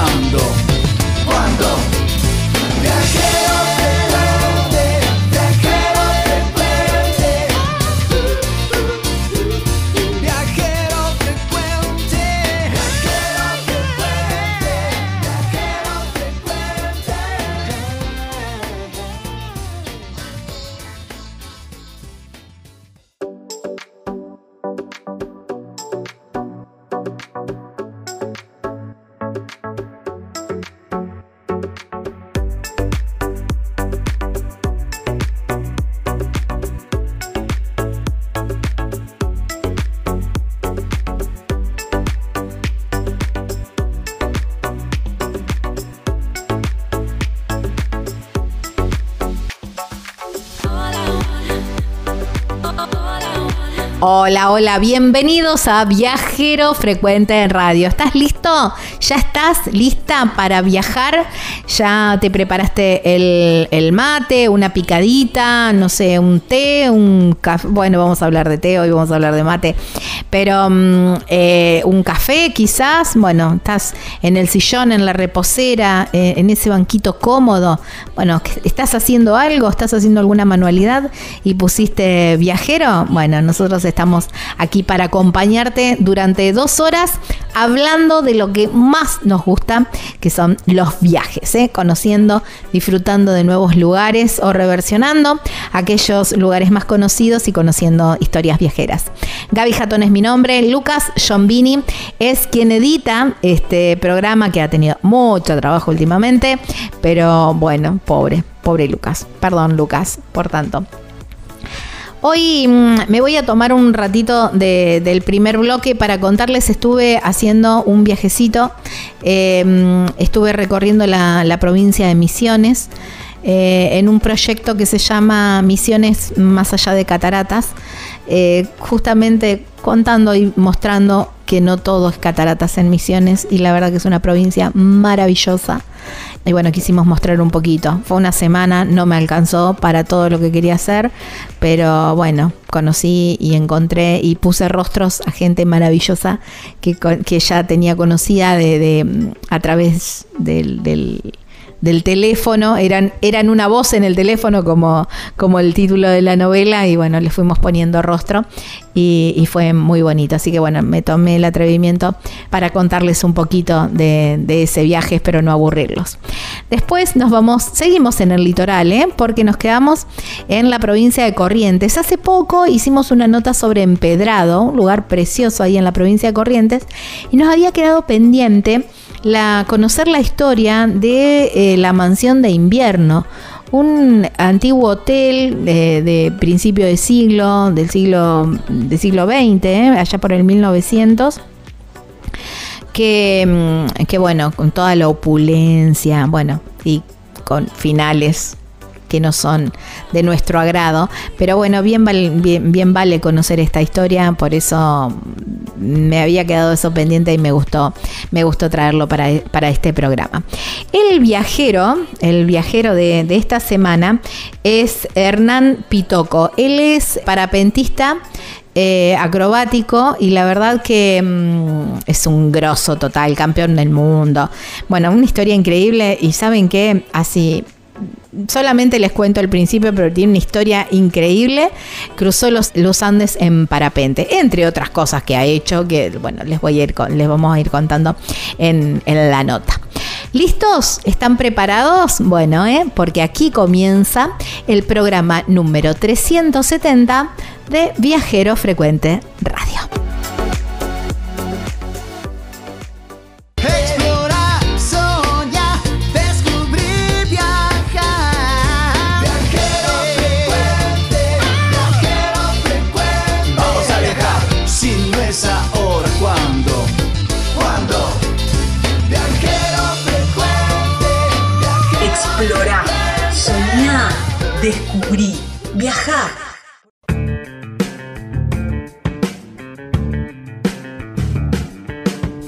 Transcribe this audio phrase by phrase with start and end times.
[0.00, 0.49] Ahora,
[54.30, 57.88] Hola, hola, bienvenidos a Viajero Frecuente en Radio.
[57.88, 58.72] ¿Estás listo?
[59.00, 61.26] ¿Ya estás lista para viajar?
[61.80, 63.00] ¿Ya te preparaste
[63.70, 67.68] el, mate, una picadita, no sé, un té, un café?
[67.68, 69.74] Bueno, vamos a hablar de té, hoy vamos a hablar de mate.
[70.28, 76.34] Pero mm, eh, un café quizás, bueno, estás en el sillón, en la reposera, eh,
[76.36, 77.80] en ese banquito cómodo.
[78.14, 79.66] Bueno, ¿estás haciendo algo?
[79.66, 81.10] ¿Estás haciendo alguna manualidad
[81.44, 83.06] y pusiste viajero?
[83.08, 87.12] Bueno, nosotros estamos aquí para acompañarte durante dos horas
[87.54, 89.86] hablando de lo que más nos gusta,
[90.20, 91.69] que son los viajes, ¿eh?
[91.70, 92.42] Conociendo,
[92.72, 95.40] disfrutando de nuevos lugares o reversionando
[95.72, 99.06] aquellos lugares más conocidos y conociendo historias viajeras.
[99.52, 101.82] Gaby Jatón es mi nombre, Lucas Giombini
[102.18, 106.58] es quien edita este programa que ha tenido mucho trabajo últimamente,
[107.00, 109.26] pero bueno, pobre, pobre Lucas.
[109.40, 110.84] Perdón Lucas, por tanto.
[112.22, 117.18] Hoy mm, me voy a tomar un ratito de- del primer bloque para contarles, estuve
[117.22, 118.72] haciendo un viajecito,
[119.22, 122.88] eh, mm, estuve recorriendo la, la provincia de Misiones
[123.42, 127.68] eh, en un proyecto que se llama Misiones más allá de cataratas,
[128.28, 133.90] eh, justamente contando y mostrando que no todo es cataratas en Misiones y la verdad
[133.90, 135.80] que es una provincia maravillosa.
[136.44, 138.00] Y bueno, quisimos mostrar un poquito.
[138.04, 141.10] Fue una semana, no me alcanzó para todo lo que quería hacer,
[141.58, 146.40] pero bueno, conocí y encontré y puse rostros a gente maravillosa
[146.80, 151.34] que, que ya tenía conocida de, de, a través del, del-
[151.80, 156.36] del teléfono, eran, eran una voz en el teléfono como, como el título de la
[156.36, 158.44] novela y bueno, le fuimos poniendo rostro
[158.94, 160.36] y, fue muy bonito.
[160.36, 162.14] Así que bueno, me tomé el atrevimiento
[162.50, 166.18] para contarles un poquito de, de, ese viaje, espero no aburrirlos.
[166.70, 169.08] Después nos vamos, seguimos en el litoral, ¿eh?
[169.16, 170.06] porque nos quedamos
[170.48, 171.98] en la provincia de Corrientes.
[171.98, 176.34] Hace poco hicimos una nota sobre Empedrado, un lugar precioso ahí en la provincia de
[176.34, 176.86] Corrientes,
[177.30, 178.86] y nos había quedado pendiente
[179.22, 183.26] la, conocer la historia de eh, la mansión de invierno,
[183.70, 190.32] un antiguo hotel de, principio de siglo, del siglo, del siglo XX, eh, allá por
[190.32, 191.40] el 1900.
[192.92, 197.02] Que, mm, que bueno, con toda la opulencia, bueno, y
[197.44, 198.56] con finales
[199.10, 199.72] que no son
[200.12, 201.10] de nuestro agrado.
[201.36, 202.04] Pero bueno, bien
[202.94, 205.12] vale, conocer esta historia, por eso
[205.76, 207.92] me había quedado eso pendiente y me gustó,
[208.30, 210.44] me gustó traerlo para, para este programa.
[210.92, 214.20] El viajero, el viajero de, esta semana
[214.62, 216.52] es Hernán Pitoco.
[216.56, 218.18] Él es parapentista.
[218.76, 224.48] Eh, acrobático y la verdad que mm, es un grosso total, campeón del mundo.
[224.88, 227.64] Bueno, una historia increíble y saben que así
[228.48, 231.70] solamente les cuento el principio, pero tiene una historia increíble.
[232.16, 236.80] Cruzó los, Andes en parapente, entre otras cosas que ha hecho, que bueno, les, voy
[236.80, 238.16] a ir, les vamos a ir contando
[238.58, 239.80] en, en la nota.
[240.32, 241.00] ¿Listos?
[241.04, 242.16] ¿Están preparados?
[242.20, 242.86] Bueno, ¿eh?
[242.94, 244.30] porque aquí comienza
[244.68, 247.30] el programa número 370
[247.68, 250.09] de Viajero Frecuente Radio.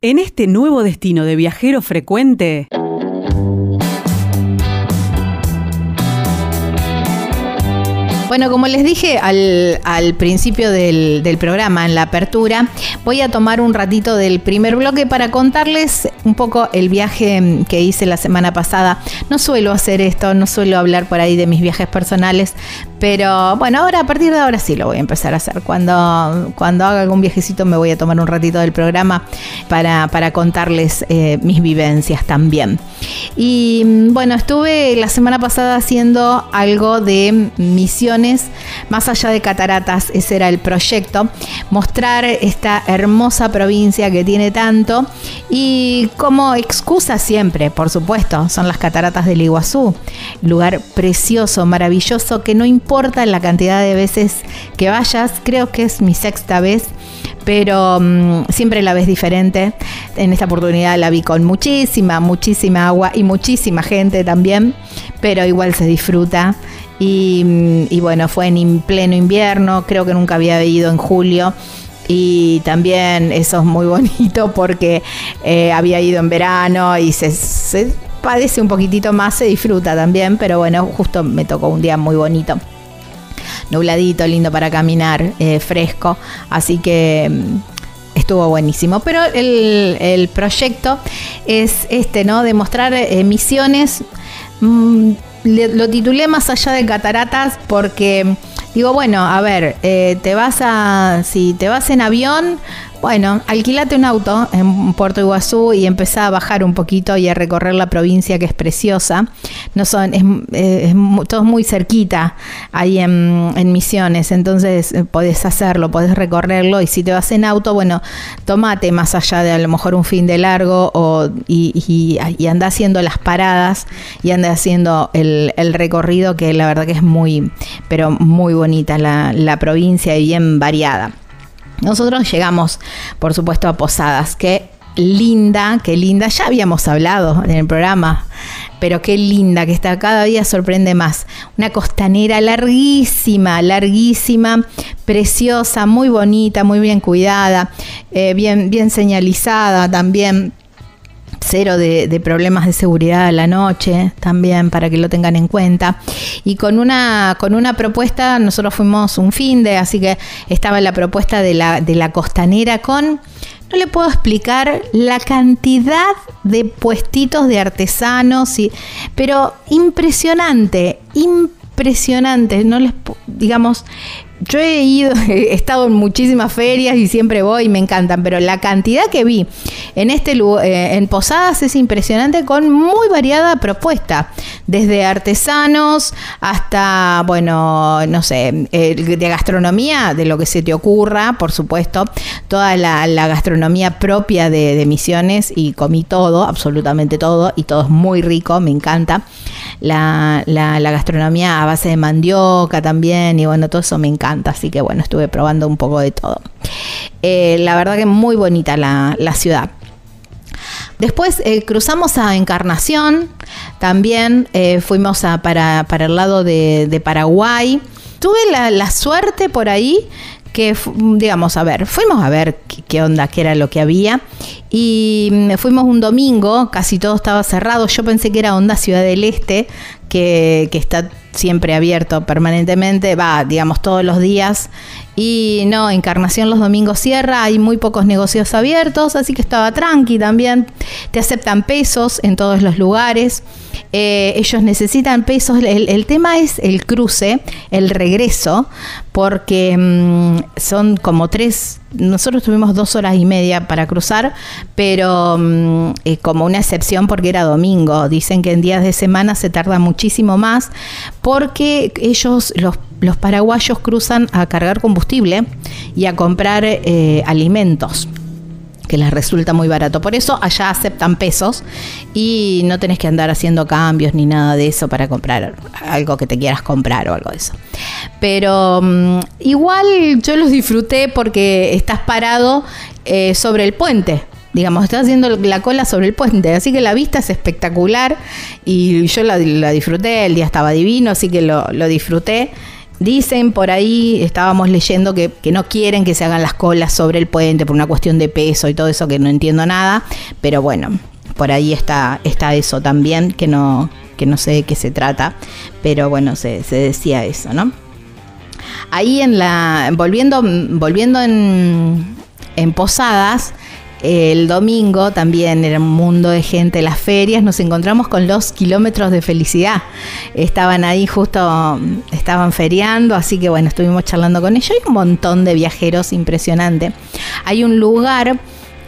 [0.00, 2.68] En este nuevo destino de viajero frecuente...
[8.28, 12.68] Bueno, como les dije al, principio del, programa, en la apertura,
[13.02, 17.80] voy a tomar un ratito del primer bloque para contarles un poco el viaje que
[17.80, 18.98] hice la semana pasada.
[19.30, 22.52] No suelo hacer esto, no suelo hablar por ahí de mis viajes personales,
[23.00, 25.62] pero bueno, ahora a partir de ahora sí lo voy a empezar a hacer.
[25.62, 29.24] Cuando, cuando haga algún viajecito me voy a tomar un ratito del programa
[29.68, 32.78] para, contarles eh, mis vivencias también.
[33.36, 37.50] Y bueno, estuve la semana pasada haciendo algo de
[38.88, 41.28] más allá de cataratas, ese era el proyecto,
[41.70, 45.06] mostrar esta hermosa provincia que tiene tanto
[45.50, 49.94] y como excusa siempre, por supuesto, son las cataratas del Iguazú,
[50.42, 54.36] lugar precioso, maravilloso que no importa importa la cantidad de veces
[54.78, 56.84] que vayas, creo que es mi sexta vez,
[57.44, 59.74] pero mm, siempre la ves diferente.
[60.16, 64.74] En esta oportunidad la vi con muchísima, muchísima agua y muchísima gente también,
[65.20, 66.56] pero igual se disfruta.
[66.98, 67.44] Y,
[67.90, 71.54] mm, bueno, fue en pleno invierno, creo que nunca había ido en julio
[72.08, 75.02] y también eso es muy bonito porque
[75.44, 80.58] eh, había ido en verano y se, padece un poquitito más, se disfruta también, pero
[80.58, 82.58] bueno, justo me tocó un día muy bonito
[83.70, 86.16] nubladito, lindo para caminar, eh, fresco.
[86.50, 89.00] Así que mm, estuvo buenísimo.
[89.00, 90.98] Pero el, el proyecto
[91.46, 92.42] es este, ¿no?
[92.42, 94.04] De mostrar eh, misiones.
[94.60, 95.12] mm,
[95.48, 98.36] le- lo titulé más allá de cataratas porque
[98.74, 101.22] digo, bueno, a ver, eh, te vas a.
[101.24, 102.58] Si te vas en avión.
[103.00, 107.34] Bueno, alquilate un auto en Puerto Iguazú y empezá a bajar un poquito y a
[107.34, 109.28] recorrer la provincia que es preciosa.
[109.76, 110.94] No son, es, eh,
[111.28, 112.34] todo muy cerquita
[112.72, 117.44] ahí en, en Misiones, entonces eh, podés hacerlo, podés recorrerlo y si te vas en
[117.44, 118.02] auto, bueno,
[118.44, 122.46] tomate más allá de a lo mejor un fin de largo o, y, y, y
[122.48, 123.86] anda haciendo las paradas
[124.24, 127.52] y anda haciendo el, el recorrido que la verdad que es muy,
[127.88, 131.12] pero muy bonita la, la provincia y bien variada.
[131.80, 132.80] Nosotros llegamos,
[133.18, 134.36] por supuesto, a Posadas.
[134.36, 136.28] Qué linda, qué linda.
[136.28, 138.26] Ya habíamos hablado en el programa,
[138.80, 139.98] pero qué linda que está.
[139.98, 141.26] Cada día sorprende más.
[141.56, 144.66] Una costanera larguísima, larguísima,
[145.04, 147.70] preciosa, muy bonita, muy bien cuidada,
[148.10, 150.52] eh, bien, bien señalizada también
[151.40, 155.98] cero de, problemas de seguridad a la noche también para que lo tengan en cuenta.
[156.44, 160.18] Y con una con una propuesta nosotros fuimos un fin de así que
[160.48, 163.20] estaba la propuesta de la de la costanera con
[163.70, 166.06] no le puedo explicar la cantidad
[166.42, 168.72] de puestitos de artesanos y
[169.14, 170.98] pero impresionante
[171.78, 172.64] impresionante.
[172.64, 172.92] No les
[173.26, 173.84] digamos
[174.40, 178.40] yo he ido, he estado en muchísimas ferias y siempre voy y me encantan, pero
[178.40, 179.46] la cantidad que vi
[179.94, 184.30] en este lu- eh, en Posadas es impresionante con muy variada propuesta,
[184.66, 191.52] desde artesanos hasta, bueno, no sé, de gastronomía, de lo que se te ocurra, por
[191.52, 192.04] supuesto,
[192.48, 197.82] toda la, la gastronomía propia de, de Misiones y comí todo, absolutamente todo, y todo
[197.82, 199.22] es muy rico, me encanta.
[199.80, 204.70] La, la- gastronomía a base de mandioca también, y bueno, todo eso me encanta, así
[204.70, 206.40] que bueno, estuve probando un poco de todo.
[207.22, 209.70] Eh, la verdad que muy bonita la, la ciudad.
[210.98, 213.28] Después eh, cruzamos a Encarnación,
[213.78, 217.80] también eh, fuimos a, para, para el lado de, de Paraguay.
[218.18, 220.08] Tuve la, la suerte por ahí
[220.52, 220.76] que,
[221.16, 224.20] digamos, a ver, fuimos a ver qué, onda, qué era lo que había.
[224.70, 227.86] Y fuimos un domingo, casi todo estaba cerrado.
[227.86, 229.66] Yo pensé que era Onda Ciudad del Este,
[230.08, 234.70] que, que está siempre abierto permanentemente, va, digamos, todos los días.
[235.20, 240.16] Y no, Encarnación los domingos cierra, hay muy pocos negocios abiertos, así que estaba tranqui
[240.16, 240.68] también.
[241.10, 243.42] Te aceptan pesos en todos los lugares.
[243.92, 245.58] Eh, ellos necesitan pesos.
[245.60, 247.40] El, tema es el cruce,
[247.72, 248.68] el regreso,
[249.10, 251.80] porque mm, son como tres.
[251.94, 254.34] Nosotros tuvimos dos horas y media para cruzar,
[254.76, 258.08] pero mm, eh, como una excepción porque era domingo.
[258.08, 260.70] Dicen que en días de semana se tarda muchísimo más
[261.22, 265.44] porque ellos, los, los paraguayos, cruzan a cargar combustible
[265.94, 268.08] y a comprar eh, alimentos
[268.88, 270.00] que les resulta muy barato.
[270.00, 271.62] Por eso allá aceptan pesos
[272.14, 275.54] y no tenés que andar haciendo cambios ni nada de eso para comprar
[275.86, 277.52] algo que te quieras comprar o algo de eso.
[278.18, 279.86] Pero mm, igual
[280.22, 282.64] yo los disfruté porque estás parado
[283.04, 284.22] eh, sobre el puente.
[284.54, 288.16] Digamos, estás haciendo la cola sobre el puente, así que la vista es espectacular
[288.64, 292.50] y yo la, disfruté, el día estaba divino, así que lo disfruté.
[293.00, 297.18] Dicen por ahí, estábamos leyendo que, que no quieren que se hagan las colas sobre
[297.18, 300.02] el puente por una cuestión de peso y todo eso, que no entiendo nada,
[300.40, 300.98] pero bueno,
[301.36, 305.34] por ahí está, está eso también, que no, que no sé de qué se trata,
[305.82, 307.70] pero bueno, se, se decía eso, ¿no?
[308.90, 312.16] Ahí en la, volviendo, volviendo en,
[312.56, 313.54] en Posadas,
[314.02, 319.10] el domingo también era un mundo de gente, las ferias, nos encontramos con los kilómetros
[319.10, 319.82] de felicidad.
[320.34, 321.80] Estaban ahí justo,
[322.12, 324.70] estaban feriando, así que bueno, estuvimos charlando con ellos.
[324.70, 326.92] Hay un montón de viajeros, impresionante.
[327.44, 328.38] Hay un lugar,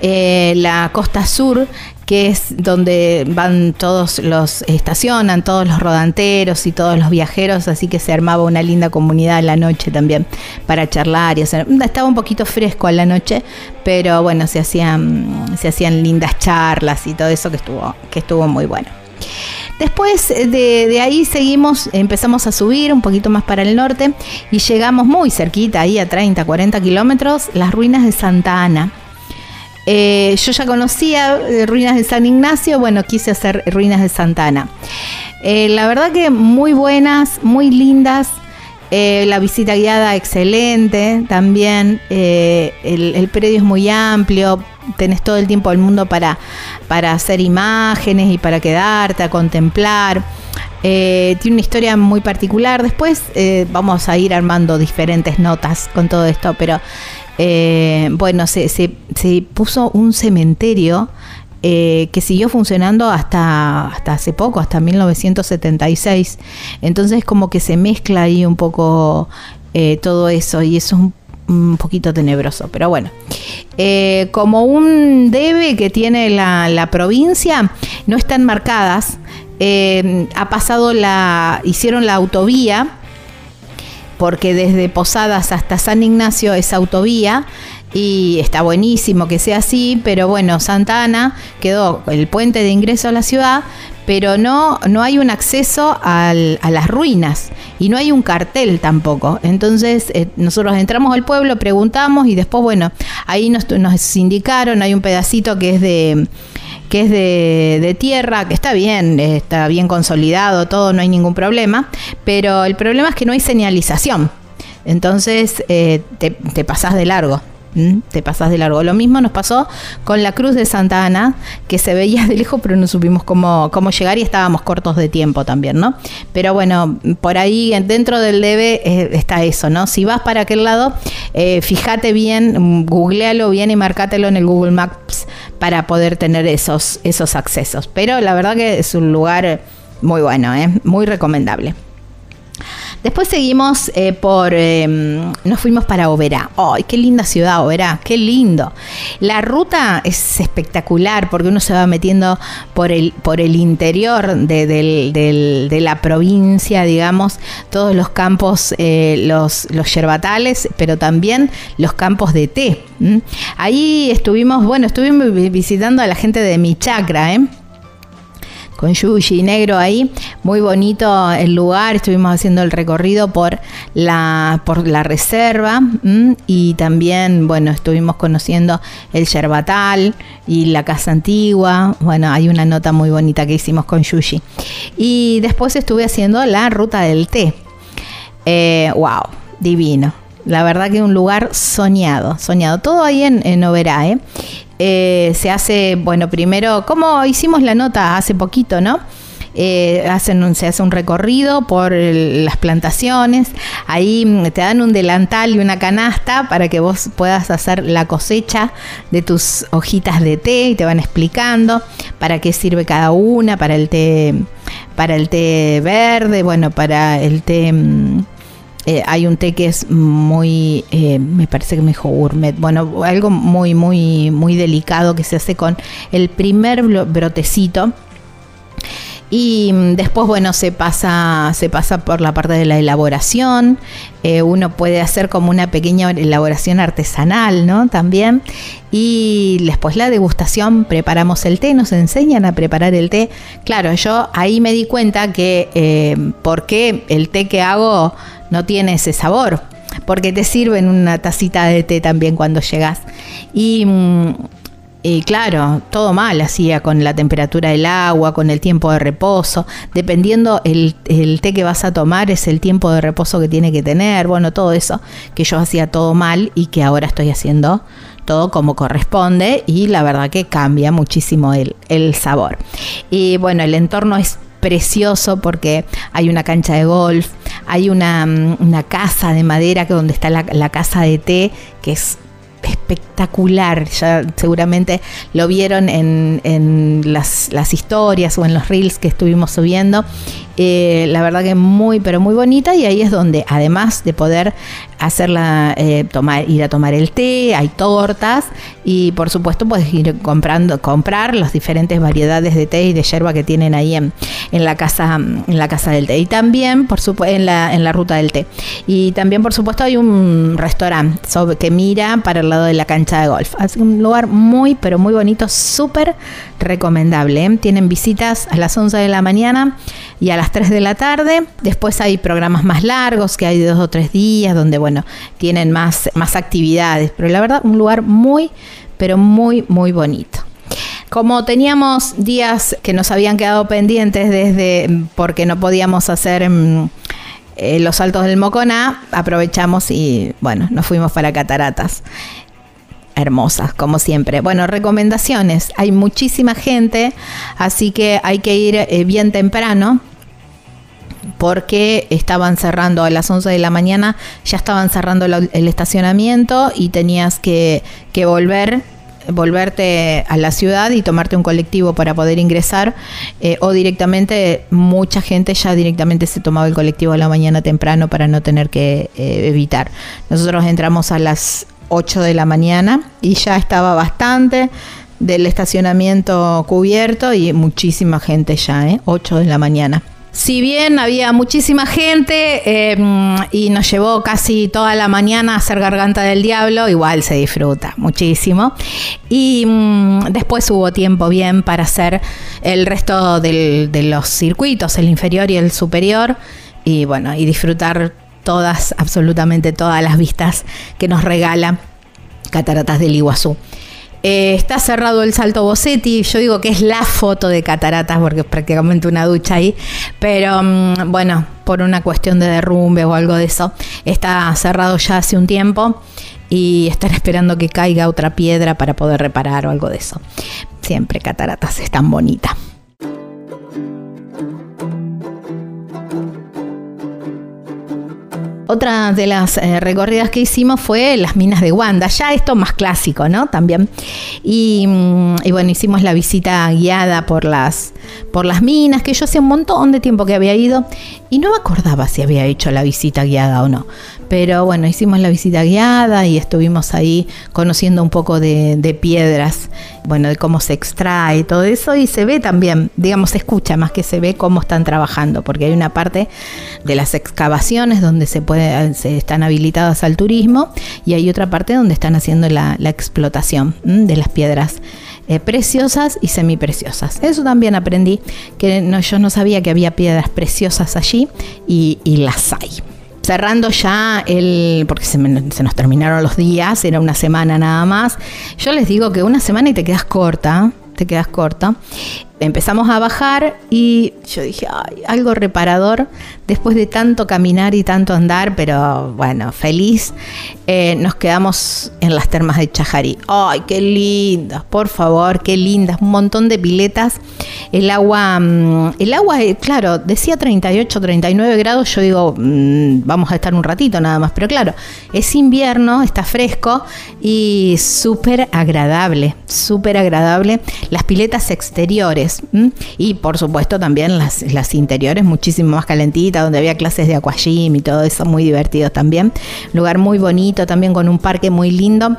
[0.02, 1.66] eh, la costa sur,
[2.06, 7.86] que es donde van todos los, estacionan todos los rodanteros y todos los viajeros, así
[7.86, 10.26] que se armaba una linda comunidad a la noche también
[10.66, 11.66] para charlar y hacer.
[11.82, 13.44] Estaba un poquito fresco a la noche,
[13.84, 18.48] pero bueno, se hacían, se hacían lindas charlas y todo eso que estuvo, que estuvo
[18.48, 18.88] muy bueno.
[19.78, 24.12] Después de, de, ahí seguimos, empezamos a subir un poquito más para el norte
[24.50, 28.92] y llegamos muy cerquita, ahí a 30, 40 kilómetros, las ruinas de Santa Ana.
[29.92, 34.46] Eh, yo ya conocía eh, ruinas de San Ignacio, bueno, quise hacer ruinas de Santa
[34.46, 34.68] Ana.
[35.42, 38.28] Eh, la verdad que muy buenas, muy lindas.
[38.92, 42.00] Eh, la visita guiada excelente también.
[42.08, 44.62] El, el, predio es muy amplio.
[44.96, 46.38] Tenés todo el tiempo del mundo para,
[46.86, 50.22] para hacer imágenes y para quedarte a contemplar.
[50.82, 52.84] tiene una historia muy particular.
[52.84, 53.24] Después
[53.72, 56.80] vamos a ir armando diferentes notas con todo esto, pero
[57.42, 61.08] eh, bueno, se, se, se puso un cementerio
[61.62, 66.38] eh, que siguió funcionando hasta, hasta hace poco, hasta 1976.
[66.82, 69.30] Entonces como que se mezcla ahí un poco
[69.72, 71.14] eh, todo eso y eso es un,
[71.48, 73.08] un poquito tenebroso, pero bueno.
[74.32, 77.72] Como un debe que tiene la, la provincia,
[78.06, 79.16] no están marcadas.
[80.34, 82.99] Ha pasado la, hicieron la autovía,
[84.20, 87.46] porque desde Posadas hasta San Ignacio es autovía
[87.94, 93.08] y está buenísimo que sea así, pero bueno, Santa Ana quedó el puente de ingreso
[93.08, 93.62] a la ciudad,
[94.04, 97.48] pero no, no hay un acceso a las ruinas
[97.78, 99.40] y no hay un cartel tampoco.
[99.42, 102.92] Entonces eh, nosotros entramos al pueblo, preguntamos y después, bueno,
[103.24, 106.28] ahí nos, nos indicaron, hay un pedacito que es de
[106.90, 111.34] que es de, de tierra, que está bien, está bien consolidado, todo, no hay ningún
[111.34, 111.88] problema,
[112.24, 114.30] pero el problema es que no hay señalización.
[114.84, 117.40] Entonces eh, te, te pasás de largo.
[118.10, 118.82] Te pasás de largo.
[118.82, 119.68] Lo mismo nos pasó
[120.04, 121.34] con la Cruz de Santa Ana,
[121.68, 125.08] que se veía de lejos, pero no supimos cómo, cómo llegar y estábamos cortos de
[125.08, 125.94] tiempo también, ¿no?
[126.32, 129.86] Pero bueno, por ahí dentro del debe eh, está eso, ¿no?
[129.86, 130.92] Si vas para aquel lado,
[131.34, 135.26] eh, fíjate bien, googlealo bien y marcátelo en el Google Maps
[135.58, 137.88] para poder tener esos, esos accesos.
[137.88, 139.60] Pero la verdad que es un lugar
[140.02, 140.68] muy bueno, ¿eh?
[140.84, 141.74] muy recomendable.
[143.02, 144.52] Después seguimos eh, por.
[144.54, 144.86] eh,
[145.44, 146.50] nos fuimos para Oberá.
[146.56, 147.98] ¡Ay, qué linda ciudad, Oberá!
[148.04, 148.72] ¡Qué lindo!
[149.20, 152.38] La ruta es espectacular porque uno se va metiendo
[152.74, 157.38] por el, por el interior de, la provincia, digamos,
[157.70, 162.82] todos los campos, eh, los, los yerbatales, pero también los campos de té.
[163.00, 163.22] ¿m?
[163.56, 167.40] Ahí estuvimos, bueno, estuvimos vi- visitando a la gente de mi chacra, ¿eh?
[168.80, 170.10] Con Yuji Negro ahí.
[170.42, 171.96] Muy bonito el lugar.
[171.96, 173.60] Estuvimos haciendo el recorrido por
[173.92, 175.82] la, por la reserva
[176.46, 178.80] y también, bueno, estuvimos conociendo
[179.12, 180.14] el Yerbatal
[180.46, 181.94] y la casa antigua.
[182.00, 184.40] Bueno, hay una nota muy bonita que hicimos con Yuji.
[184.96, 187.52] Y después estuve haciendo la ruta del té.
[188.46, 189.24] Eh, wow,
[189.60, 190.14] divino.
[190.46, 192.78] La verdad que un lugar soñado, soñado.
[192.78, 194.18] Todo ahí en, en Oberá, ¿eh?
[194.82, 198.98] Eh, se hace, bueno, primero, como hicimos la nota hace poquito, ¿no?
[199.54, 203.48] Eh, hacen un- se hace un recorrido por las plantaciones,
[203.86, 208.06] ahí mm, te dan un delantal y una canasta para que vos puedas hacer la
[208.06, 208.72] cosecha
[209.10, 211.82] de tus hojitas de té y te van explicando
[212.18, 214.34] para qué sirve cada una, para el té,
[214.96, 218.24] para el té verde, bueno, para el té mm,
[218.86, 223.04] eh, hay un té que es muy, eh, me parece que me dijo gourmet, bueno,
[223.04, 225.76] algo muy, muy, muy delicado que se hace con
[226.12, 227.92] el primer brotecito.
[229.30, 233.78] Y mm, después, bueno, se pasa, se pasa por la parte de la elaboración.
[234.24, 237.88] Eh, uno puede hacer como una pequeña elaboración artesanal, ¿no?
[237.88, 238.42] También.
[238.90, 243.30] Y después la degustación, preparamos el té, nos enseñan a preparar el té.
[243.64, 248.14] Claro, yo ahí me di cuenta que eh, por qué el té que hago
[248.50, 249.62] no tiene ese sabor.
[250.06, 253.00] Porque te sirven una tacita de té también cuando llegas.
[253.52, 254.34] Y mm,
[255.02, 259.66] y claro, todo mal hacía con la temperatura del agua, con el tiempo de reposo.
[259.94, 263.72] Dependiendo el, el té que vas a tomar, es el tiempo de reposo que tiene
[263.72, 264.26] que tener.
[264.26, 265.00] Bueno, todo eso
[265.34, 267.82] que yo hacía todo mal y que ahora estoy haciendo
[268.26, 269.64] todo como corresponde.
[269.66, 272.58] Y la verdad que cambia muchísimo el, el sabor.
[273.10, 277.28] Y bueno, el entorno es precioso porque hay una cancha de golf,
[277.66, 281.50] hay una, mm, una casa de madera que donde está la, la casa de té,
[281.82, 282.18] que es
[282.62, 283.88] espectacular.
[283.88, 285.00] Ya seguramente
[285.32, 290.04] lo vieron en, en las, las historias o en los reels que estuvimos subiendo.
[290.62, 292.74] Eh, la verdad que muy, pero muy bonita.
[292.74, 294.52] Y ahí es donde, además de poder
[294.98, 298.44] hacerla, eh, tomar, ir a tomar el té, hay tortas.
[298.84, 303.32] Y por supuesto, puedes ir comprando, comprar las diferentes variedades de té y de yerba
[303.32, 304.12] que tienen ahí en,
[304.52, 306.18] en la casa, en la casa del té.
[306.18, 308.44] Y también, por supuesto, en la, en la ruta del té.
[308.86, 311.20] Y también, por supuesto, hay un restaurante
[311.58, 313.54] que mira para el lado de la cancha de golf.
[313.64, 316.16] Es un lugar muy, pero muy bonito, súper
[316.58, 317.46] recomendable.
[317.46, 317.56] ¿eh?
[317.56, 319.78] Tienen visitas a las 11 de la mañana
[320.20, 321.44] y a las 3 de la tarde.
[321.62, 325.04] Después hay programas más largos, que hay dos o tres días, donde, bueno,
[325.38, 327.10] tienen más, más actividades.
[327.16, 328.50] Pero la verdad, un lugar muy,
[328.98, 330.40] pero muy, muy bonito.
[331.08, 336.88] Como teníamos días que nos habían quedado pendientes desde porque no podíamos hacer mm,
[337.56, 342.04] eh, los saltos del Moconá, aprovechamos y bueno, nos fuimos para Cataratas.
[343.16, 344.40] Hermosas, como siempre.
[344.40, 345.72] Bueno, recomendaciones.
[345.76, 347.12] Hay muchísima gente,
[347.58, 350.00] así que hay que ir eh, bien temprano
[351.38, 356.72] porque estaban cerrando a las 11 de la mañana, ya estaban cerrando el, el estacionamiento
[356.74, 358.82] y tenías que, que volver
[359.28, 362.94] volverte a la ciudad y tomarte un colectivo para poder ingresar
[363.40, 368.08] eh, o directamente mucha gente ya directamente se tomaba el colectivo a la mañana temprano
[368.08, 369.90] para no tener que eh, evitar.
[370.28, 374.70] Nosotros entramos a las 8 de la mañana y ya estaba bastante
[375.18, 379.00] del estacionamiento cubierto y muchísima gente ya, ¿eh?
[379.04, 380.02] 8 de la mañana.
[380.32, 382.96] Si bien había muchísima gente eh,
[383.50, 387.94] y nos llevó casi toda la mañana a hacer Garganta del Diablo, igual se disfruta
[387.96, 388.72] muchísimo.
[389.28, 392.20] Y mm, después hubo tiempo bien para hacer
[392.62, 396.36] el resto de los circuitos, el inferior y el superior.
[396.84, 398.12] Y bueno, y disfrutar
[398.44, 400.64] todas, absolutamente todas las vistas
[400.98, 401.78] que nos regala
[402.50, 403.56] Cataratas del Iguazú.
[404.22, 406.22] Eh, está cerrado el Salto Bossetti.
[406.22, 409.74] Yo digo que es la foto de cataratas porque es prácticamente una ducha ahí.
[410.18, 413.72] Pero mm, bueno, por una cuestión de derrumbe o algo de eso,
[414.04, 416.02] está cerrado ya hace un tiempo
[416.48, 420.20] y están esperando que caiga otra piedra para poder reparar o algo de eso.
[420.82, 422.56] Siempre cataratas es tan bonita.
[428.72, 432.72] Otra de las eh, recorridas que hicimos fue las minas de Wanda, ya esto más
[432.72, 433.48] clásico, ¿no?
[433.48, 433.88] También.
[434.44, 437.92] Y, mm, y, bueno, hicimos la visita guiada por las,
[438.32, 440.84] por las minas, que yo hace un montón de tiempo que había ido
[441.30, 443.88] y no me acordaba si había hecho la visita guiada o no.
[444.30, 449.70] Pero bueno, hicimos la visita guiada y estuvimos ahí conociendo un poco de, piedras,
[450.04, 453.90] bueno, de cómo se extrae todo eso y se ve también, digamos, se escucha más
[453.90, 456.28] que se ve cómo están trabajando, porque hay una parte
[456.84, 460.72] de las excavaciones donde se puede, se están habilitadas al turismo
[461.04, 464.76] y hay otra parte donde están haciendo la, explotación de las piedras
[465.26, 467.18] eh, preciosas y semipreciosas.
[467.24, 468.20] Eso también aprendí,
[468.58, 471.26] que yo no sabía que había piedras preciosas allí
[471.66, 472.80] y las hay
[473.22, 478.18] cerrando ya el, porque se, nos terminaron los días, era una semana nada más.
[478.58, 481.74] Yo les digo que una semana y te quedas corta, te quedas corta.
[482.40, 486.08] Empezamos a bajar y yo dije, ay, algo reparador
[486.46, 490.14] después de tanto caminar y tanto andar, pero bueno, feliz.
[490.66, 493.18] Eh, nos quedamos en las termas de Chajarí.
[493.28, 497.16] Ay, qué lindas, por favor, qué lindas, un montón de piletas.
[497.72, 503.34] El agua, el agua, eh, claro, decía 38, 39 grados, yo digo, mmm, vamos a
[503.34, 504.72] estar un ratito nada más, pero claro,
[505.12, 506.84] es invierno, está fresco
[507.20, 510.60] y súper agradable, súper agradable.
[510.88, 512.29] Las piletas exteriores
[512.98, 517.76] y por supuesto también las, las, interiores muchísimo más calentitas, donde había clases de aquagym
[517.76, 519.32] y todo eso, muy divertidos también.
[519.72, 522.16] Lugar muy bonito, también con un parque muy lindo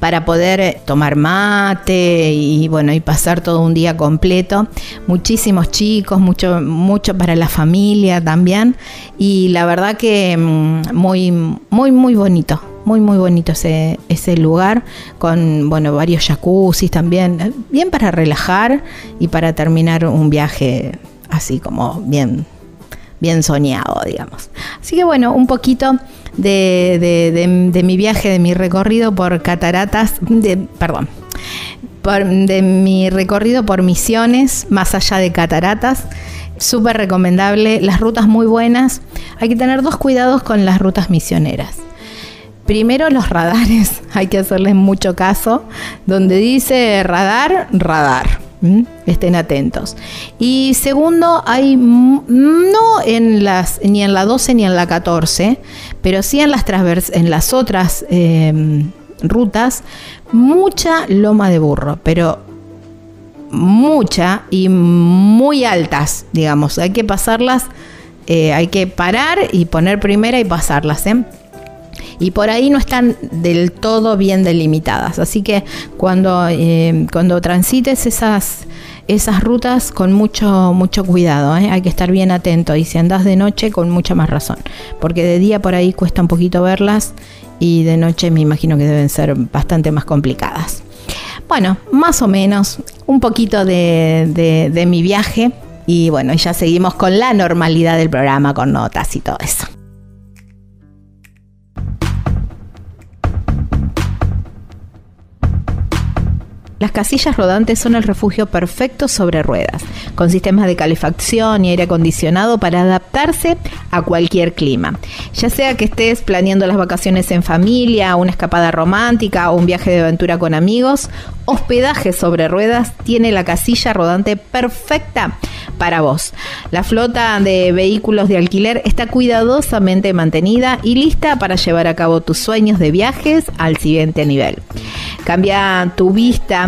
[0.00, 4.68] para poder eh, tomar mate y bueno y pasar todo un día completo.
[5.06, 8.76] Muchísimos chicos mucho mucho para la familia también.
[9.18, 14.82] Y la verdad que mm, muy muy muy bonito muy muy bonito ese, ese lugar
[15.18, 17.54] con bueno varios jacuzzis también.
[17.70, 18.82] Bien para relajar
[19.20, 20.98] y para terminar un viaje
[21.28, 22.46] así como bien
[23.20, 24.48] bien soñado digamos.
[24.80, 25.98] Así que bueno un poquito
[26.38, 31.08] de, de, mi viaje de mi recorrido por cataratas de perdón
[32.46, 36.04] de mi recorrido por misiones más allá de cataratas.
[36.56, 39.02] Súper recomendable las rutas muy buenas.
[39.38, 41.76] Hay que tener dos cuidados con las rutas misioneras
[42.68, 45.64] Primero los radares, hay que hacerles mucho caso.
[46.04, 48.40] Donde dice radar, radar.
[49.06, 49.96] Estén atentos.
[50.38, 55.58] Y segundo, hay no en las ni en la 12 ni en la 14,
[56.02, 58.84] pero sí en las transvers en las otras eh,
[59.22, 59.84] rutas
[60.32, 62.40] mucha loma de burro, pero
[63.50, 66.78] mucha y muy altas, digamos.
[66.78, 67.64] Hay que pasarlas,
[68.26, 71.06] eh, hay que parar y poner primera y pasarlas.
[71.06, 71.24] ¿eh?
[72.18, 75.18] Y por ahí no están del todo bien delimitadas.
[75.18, 75.64] Así que
[75.96, 78.66] cuando, eh, cuando transites esas,
[79.06, 81.70] esas rutas con mucho, mucho cuidado, ¿eh?
[81.70, 84.58] hay que estar bien atento y si andas de noche con mucha más razón,
[85.00, 87.14] porque de día por ahí cuesta un poquito verlas
[87.60, 90.82] y de noche me imagino que deben ser bastante más complicadas.
[91.48, 95.50] Bueno, más o menos un poquito de, de, de mi viaje
[95.86, 99.77] y bueno, ya seguimos con la normalidad del programa, con notas y todo eso.
[106.78, 109.82] Las casillas rodantes son el refugio perfecto sobre ruedas,
[110.14, 113.56] con sistemas de calefacción y aire acondicionado para adaptarse
[113.90, 114.98] a cualquier clima.
[115.34, 119.90] Ya sea que estés planeando las vacaciones en familia, una escapada romántica o un viaje
[119.90, 121.10] de aventura con amigos,
[121.50, 125.38] Hospedaje sobre Ruedas tiene la casilla rodante perfecta
[125.78, 126.34] para vos.
[126.70, 132.20] La flota de vehículos de alquiler está cuidadosamente mantenida y lista para llevar a cabo
[132.20, 134.58] tus sueños de viajes al siguiente nivel.
[135.24, 136.67] Cambia tu vista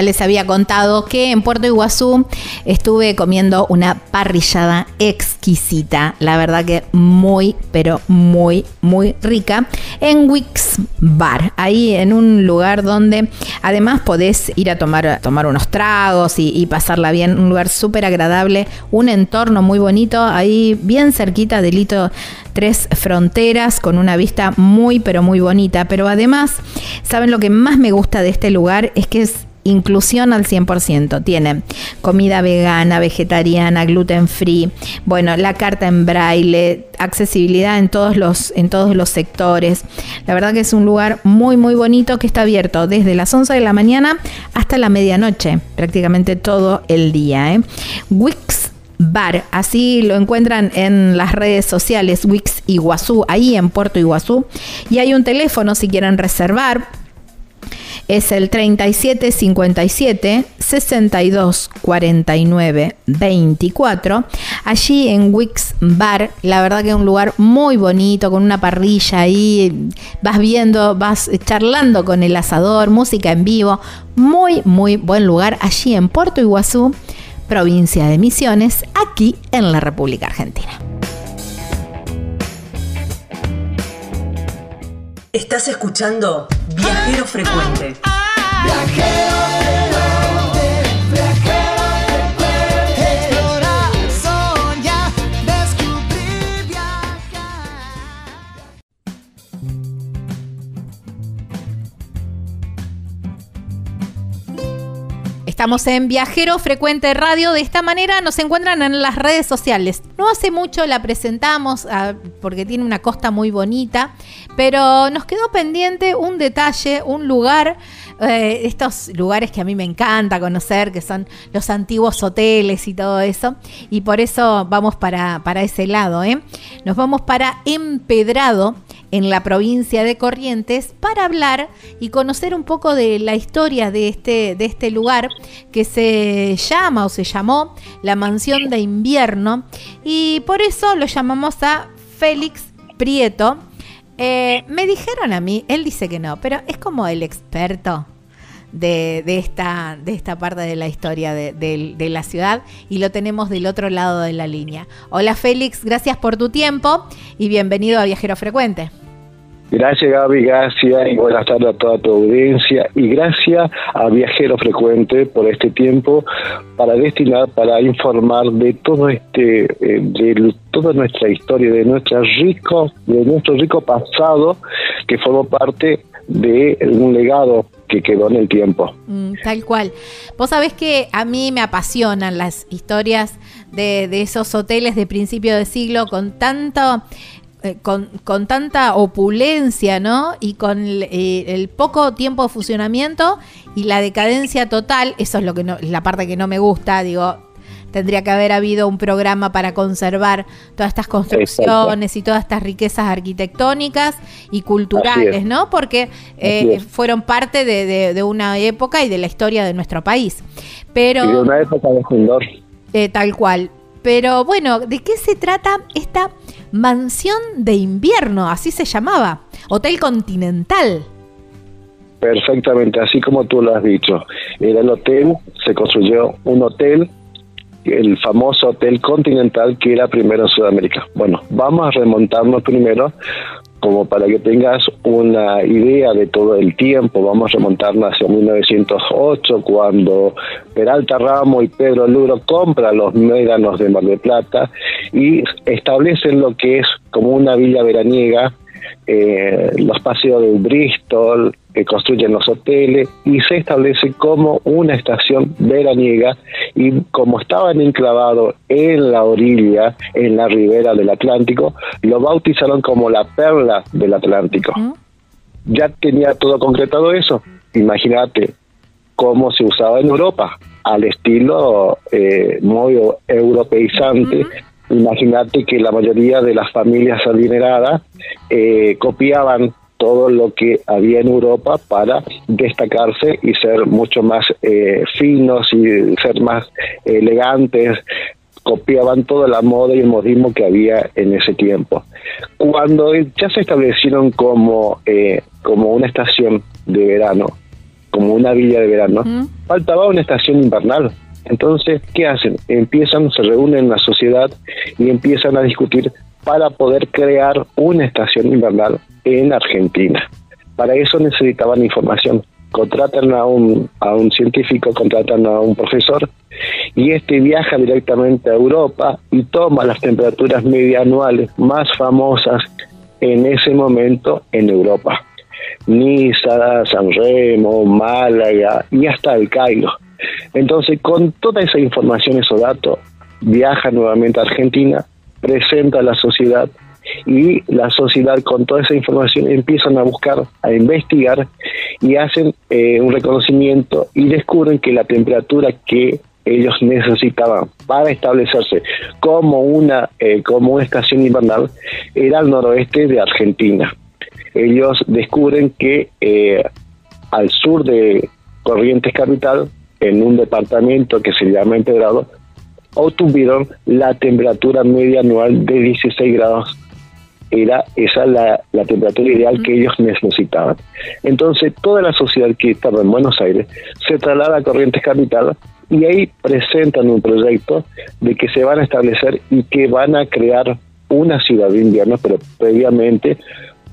[0.00, 2.26] Les había contado que en Puerto Iguazú
[2.64, 9.66] estuve comiendo una parrillada exquisita, la verdad que muy, pero muy, muy rica,
[10.00, 13.28] en Wix Bar, ahí en un lugar donde
[13.60, 18.04] además podés ir a tomar, tomar unos tragos y, y pasarla bien, un lugar súper
[18.04, 22.10] agradable, un entorno muy bonito, ahí bien cerquita del hito
[22.52, 26.56] Tres Fronteras, con una vista muy, pero muy bonita, pero además,
[27.02, 28.92] ¿saben lo que más me gusta de este lugar?
[28.94, 31.22] Es que es inclusión al 100%.
[31.24, 31.62] Tiene
[32.00, 34.70] comida vegana, vegetariana, gluten free,
[35.06, 39.82] bueno, la carta en braille, accesibilidad en todos los en todos los sectores.
[40.26, 43.52] La verdad que es un lugar muy muy bonito que está abierto desde las 11
[43.54, 44.18] de la mañana
[44.54, 47.60] hasta la medianoche, prácticamente todo el día, ¿eh?
[48.10, 48.72] Wix
[49.04, 54.46] Bar, así lo encuentran en las redes sociales Wix Iguazú, ahí en Puerto Iguazú.
[54.90, 56.86] Y hay un teléfono si quieren reservar,
[58.08, 64.24] es el 3757 62 49 24.
[64.64, 69.20] Allí en Wix Bar, la verdad que es un lugar muy bonito, con una parrilla
[69.20, 69.88] ahí,
[70.22, 73.80] vas viendo, vas charlando con el asador, música en vivo,
[74.16, 76.94] muy, muy buen lugar allí en Puerto Iguazú,
[77.48, 80.91] provincia de Misiones, aquí en la República Argentina.
[85.34, 87.96] Estás escuchando Viajero Frecuente.
[105.62, 107.52] Estamos en Viajero Frecuente Radio.
[107.52, 110.02] De esta manera nos encuentran en las redes sociales.
[110.18, 114.12] No hace mucho la presentamos ah, porque tiene una costa muy bonita,
[114.56, 117.78] pero nos quedó pendiente un detalle, un lugar,
[118.18, 122.94] eh, estos lugares que a mí me encanta conocer, que son los antiguos hoteles y
[122.94, 123.54] todo eso.
[123.88, 126.24] Y por eso vamos para, para ese lado.
[126.24, 126.42] ¿eh?
[126.84, 128.74] Nos vamos para Empedrado
[129.12, 131.68] en la provincia de Corrientes para hablar
[132.00, 135.28] y conocer un poco de la historia de este, de este lugar
[135.70, 139.64] que se llama o se llamó la Mansión de Invierno
[140.02, 142.64] y por eso lo llamamos a Félix
[142.96, 143.58] Prieto.
[144.16, 148.06] Eh, me dijeron a mí, él dice que no, pero es como el experto
[148.72, 153.50] de, esta, de esta parte de la historia de, de, la ciudad y lo tenemos
[153.50, 154.88] del otro lado de la línea.
[155.10, 157.04] Hola Félix, gracias por tu tiempo
[157.36, 158.90] y bienvenido a Viajero Frecuente.
[159.72, 165.24] Gracias Gaby, gracias y buenas tardes a toda tu audiencia y gracias a Viajero Frecuente
[165.24, 166.22] por este tiempo
[166.76, 172.92] para destinar, para informar de todo este, eh, de toda nuestra historia, de nuestra rico,
[173.06, 174.58] de nuestro rico pasado
[175.08, 178.92] que formó parte de un legado que quedó en el tiempo.
[179.06, 179.90] Mm, tal cual.
[180.36, 183.38] Vos sabés que a mí me apasionan las historias
[183.72, 187.02] de, de esos hoteles de principio de siglo con tanto
[187.62, 190.32] eh, con, con, tanta opulencia, ¿no?
[190.40, 193.38] Y con eh, el, poco tiempo de funcionamiento
[193.74, 197.02] y la decadencia total, eso es lo que no, la parte que no me gusta,
[197.02, 197.36] digo,
[197.92, 203.06] tendría que haber habido un programa para conservar todas estas construcciones y todas estas riquezas
[203.06, 204.16] arquitectónicas
[204.50, 205.70] y culturales, ¿no?
[205.70, 210.42] Porque eh, fueron parte de, de, una época y de la historia de nuestro país.
[210.92, 211.88] Pero, y de una época
[212.92, 213.70] de tal cual
[214.02, 216.30] Pero bueno, ¿de qué se trata esta
[216.72, 218.48] mansión de invierno?
[218.48, 219.42] Así se llamaba.
[219.68, 221.02] Hotel Continental.
[222.20, 224.24] Perfectamente, así como tú lo has dicho.
[224.60, 225.34] Era el hotel,
[225.64, 227.10] se construyó un hotel,
[227.84, 231.06] el famoso Hotel Continental que era primero en Sudamérica.
[231.14, 233.12] Bueno, vamos a remontarnos primero
[233.82, 239.60] como para que tengas una idea de todo el tiempo, vamos a remontarnos hacia 1908,
[239.62, 240.36] cuando
[240.72, 244.70] Peralta Ramo y Pedro Luro compran los médanos de Mar del Plata
[245.12, 248.54] y establecen lo que es como una villa veraniega
[249.06, 255.54] eh, los paseos de Bristol, que construyen los hoteles y se establece como una estación
[255.58, 256.36] veraniega
[256.74, 263.10] y como estaban enclavados en la orilla, en la ribera del Atlántico, lo bautizaron como
[263.10, 264.72] la perla del Atlántico.
[265.64, 267.42] Ya tenía todo concretado eso.
[267.74, 268.54] Imagínate
[269.14, 274.46] cómo se usaba en Europa, al estilo eh, muy europeizante.
[274.92, 278.02] Imagínate que la mayoría de las familias adineradas
[278.50, 285.04] eh, copiaban todo lo que había en Europa para destacarse y ser mucho más eh,
[285.16, 286.66] finos y ser más
[287.04, 287.98] elegantes
[288.62, 292.04] copiaban toda la moda y el modismo que había en ese tiempo.
[292.58, 297.46] Cuando ya se establecieron como, eh, como una estación de verano,
[298.10, 299.24] como una villa de verano,
[299.66, 301.12] faltaba una estación invernal.
[301.44, 302.56] Entonces, ¿qué hacen?
[302.68, 304.50] Empiezan, se reúnen en la sociedad
[304.98, 306.12] y empiezan a discutir
[306.44, 310.28] para poder crear una estación invernal en Argentina.
[310.76, 312.42] Para eso necesitaban información.
[312.70, 316.28] Contratan a un, a un científico, contratan a un profesor
[316.94, 322.62] y este viaja directamente a Europa y toma las temperaturas media anuales más famosas
[323.20, 325.20] en ese momento en Europa.
[325.86, 329.90] Niza, San Remo, Málaga y hasta el Cairo.
[330.54, 332.98] Entonces, con toda esa información, esos datos,
[333.40, 335.04] viaja nuevamente a Argentina,
[335.40, 336.68] presenta a la sociedad
[337.26, 341.46] y la sociedad con toda esa información empiezan a buscar, a investigar
[342.00, 348.82] y hacen eh, un reconocimiento y descubren que la temperatura que ellos necesitaban para establecerse
[349.20, 351.70] como una eh, como una estación invernal
[352.14, 353.94] era al noroeste de Argentina.
[354.54, 356.62] Ellos descubren que eh,
[357.30, 358.28] al sur de
[358.62, 359.68] Corrientes Capital
[360.02, 362.26] en un departamento que se llama Empedrado,
[362.94, 366.76] obtuvieron la temperatura media anual de 16 grados.
[367.52, 370.76] Era esa la, la temperatura ideal que ellos necesitaban.
[371.22, 373.68] Entonces, toda la sociedad que estaba en Buenos Aires
[374.08, 375.56] se traslada a Corrientes Capital
[375.88, 377.84] y ahí presentan un proyecto
[378.20, 380.78] de que se van a establecer y que van a crear
[381.10, 383.36] una ciudad de invierno, pero previamente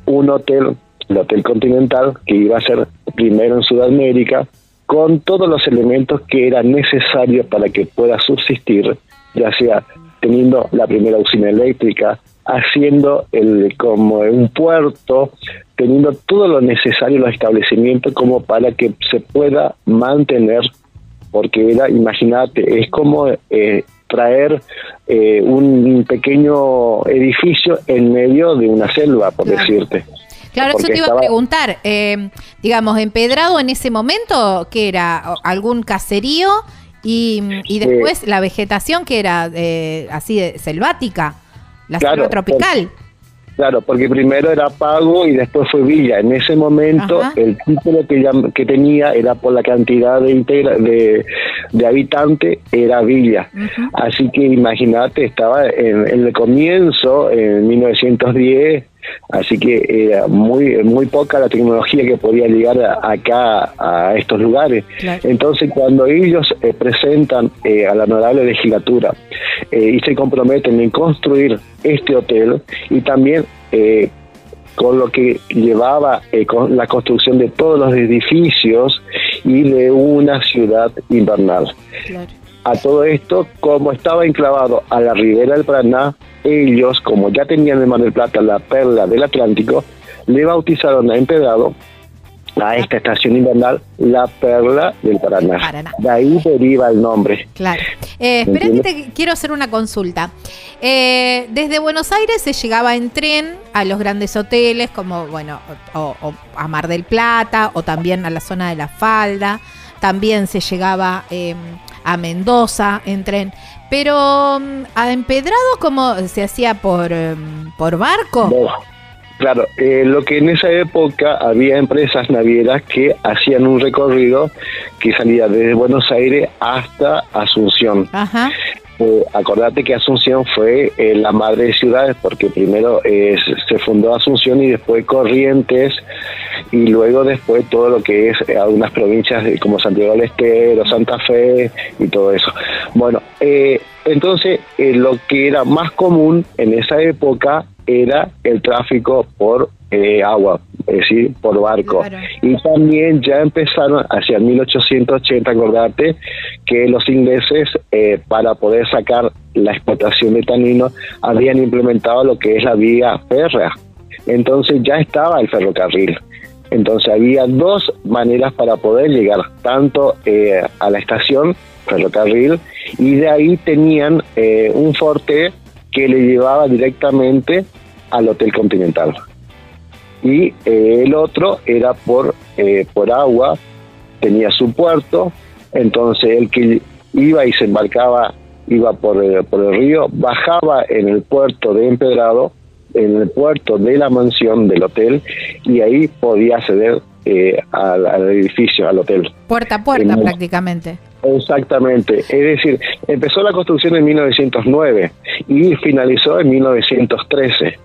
[0.05, 0.75] un hotel,
[1.07, 4.47] el Hotel Continental, que iba a ser primero en Sudamérica,
[4.89, 8.97] con todos los elementos que eran necesarios para que pueda subsistir,
[9.35, 9.83] ya sea
[10.19, 15.29] teniendo la primera usina eléctrica, haciendo el como un puerto,
[15.75, 20.61] teniendo todo lo necesario los establecimientos como para que se pueda mantener,
[21.29, 24.59] porque era, imagínate, es como eh, traer
[25.05, 30.03] eh, un pequeño edificio en medio de una selva, por decirte.
[30.59, 31.77] Claro, eso te iba a preguntar.
[31.83, 32.29] Eh,
[32.61, 35.35] digamos, empedrado en ese momento, ¿qué era?
[35.43, 36.49] ¿Algún caserío?
[37.03, 41.35] Y, después la vegetación que era eh, así de selvática,
[41.87, 42.89] la selva tropical.
[43.59, 46.19] Claro, porque primero era pago y después fue villa.
[46.19, 51.25] En ese momento el título que, que tenía era por la cantidad de, de,
[51.73, 53.49] de habitantes, era villa.
[53.95, 58.85] Así que imagínate, estaba en, en, el comienzo, en 1910,
[59.29, 64.83] Así que era muy muy poca la tecnología que podía llegar acá a estos lugares.
[65.23, 69.13] Entonces, cuando ellos eh, presentan eh, a la honorable legislatura
[69.71, 73.45] eh, y se comprometen en construir este hotel y también
[74.75, 78.99] con lo que llevaba con la construcción de todos los edificios
[79.43, 81.71] y de una ciudad invernal.
[82.63, 87.81] A todo esto, como estaba enclavado a la ribera del Paraná, ellos, como ya tenían
[87.81, 89.83] en Mar del Plata la perla del Atlántico,
[90.27, 91.73] le bautizaron a Empedrado
[92.61, 95.83] a esta estación invernal la perla del Paraná.
[95.97, 97.47] De ahí deriva el nombre.
[97.53, 97.81] Claro.
[98.19, 98.67] Eh, espera
[99.13, 100.31] quiero hacer una consulta.
[100.81, 105.59] Eh, desde Buenos Aires se llegaba en tren a los grandes hoteles como, bueno,
[105.93, 106.15] o,
[106.55, 109.59] a Mar del Plata o también a la zona de la Falda.
[109.99, 111.57] También se llegaba em,
[112.09, 113.53] a Mendoza en tren.
[113.89, 118.49] Pero mm, a empedrado, ¿cómo se hacía por, em, por barco?
[119.37, 124.51] Claro, eh, lo que en esa época había empresas navieras que hacían un recorrido
[124.99, 128.09] que salía desde Buenos Aires hasta Asunción.
[128.99, 133.37] Eh, acordate que Asunción fue eh, la madre de ciudades porque primero eh,
[133.67, 135.93] se fundó Asunción y después Corrientes
[136.71, 141.71] y luego después todo lo que es algunas provincias como Santiago del Estero, Santa Fe
[141.97, 142.51] y todo eso.
[142.93, 143.21] Bueno,
[144.05, 150.59] entonces lo que era más común en esa época era el tráfico por eh, agua,
[150.85, 152.03] es decir, por barco.
[152.43, 156.15] Y también ya empezaron hacia 1880, acordate,
[156.67, 160.89] que los ingleses, eh, para poder sacar la explotación de tanino,
[161.23, 163.71] habían implementado lo que es la vía férrea.
[164.27, 166.15] Entonces ya estaba el ferrocarril.
[166.69, 171.55] Entonces había dos maneras para poder llegar, tanto eh, a la estación
[171.87, 172.59] ferrocarril,
[172.99, 174.21] y de ahí tenían
[174.75, 175.51] un forte
[175.91, 177.65] que le llevaba directamente
[178.11, 179.15] al Hotel Continental
[180.23, 183.57] y eh, el otro era por, eh, por agua,
[184.19, 185.31] tenía su puerto,
[185.73, 186.81] entonces el que
[187.13, 188.33] iba y se embarcaba,
[188.67, 192.51] iba por, eh, por el río, bajaba en el puerto de Empedrado,
[192.93, 195.21] en el puerto de la mansión del hotel,
[195.63, 197.01] y ahí podía acceder
[197.71, 199.31] al, edificio, al hotel.
[199.47, 200.97] Puerta a puerta prácticamente.
[201.21, 205.11] Exactamente, es decir, empezó la construcción en 1909
[205.47, 207.77] y finalizó en 1913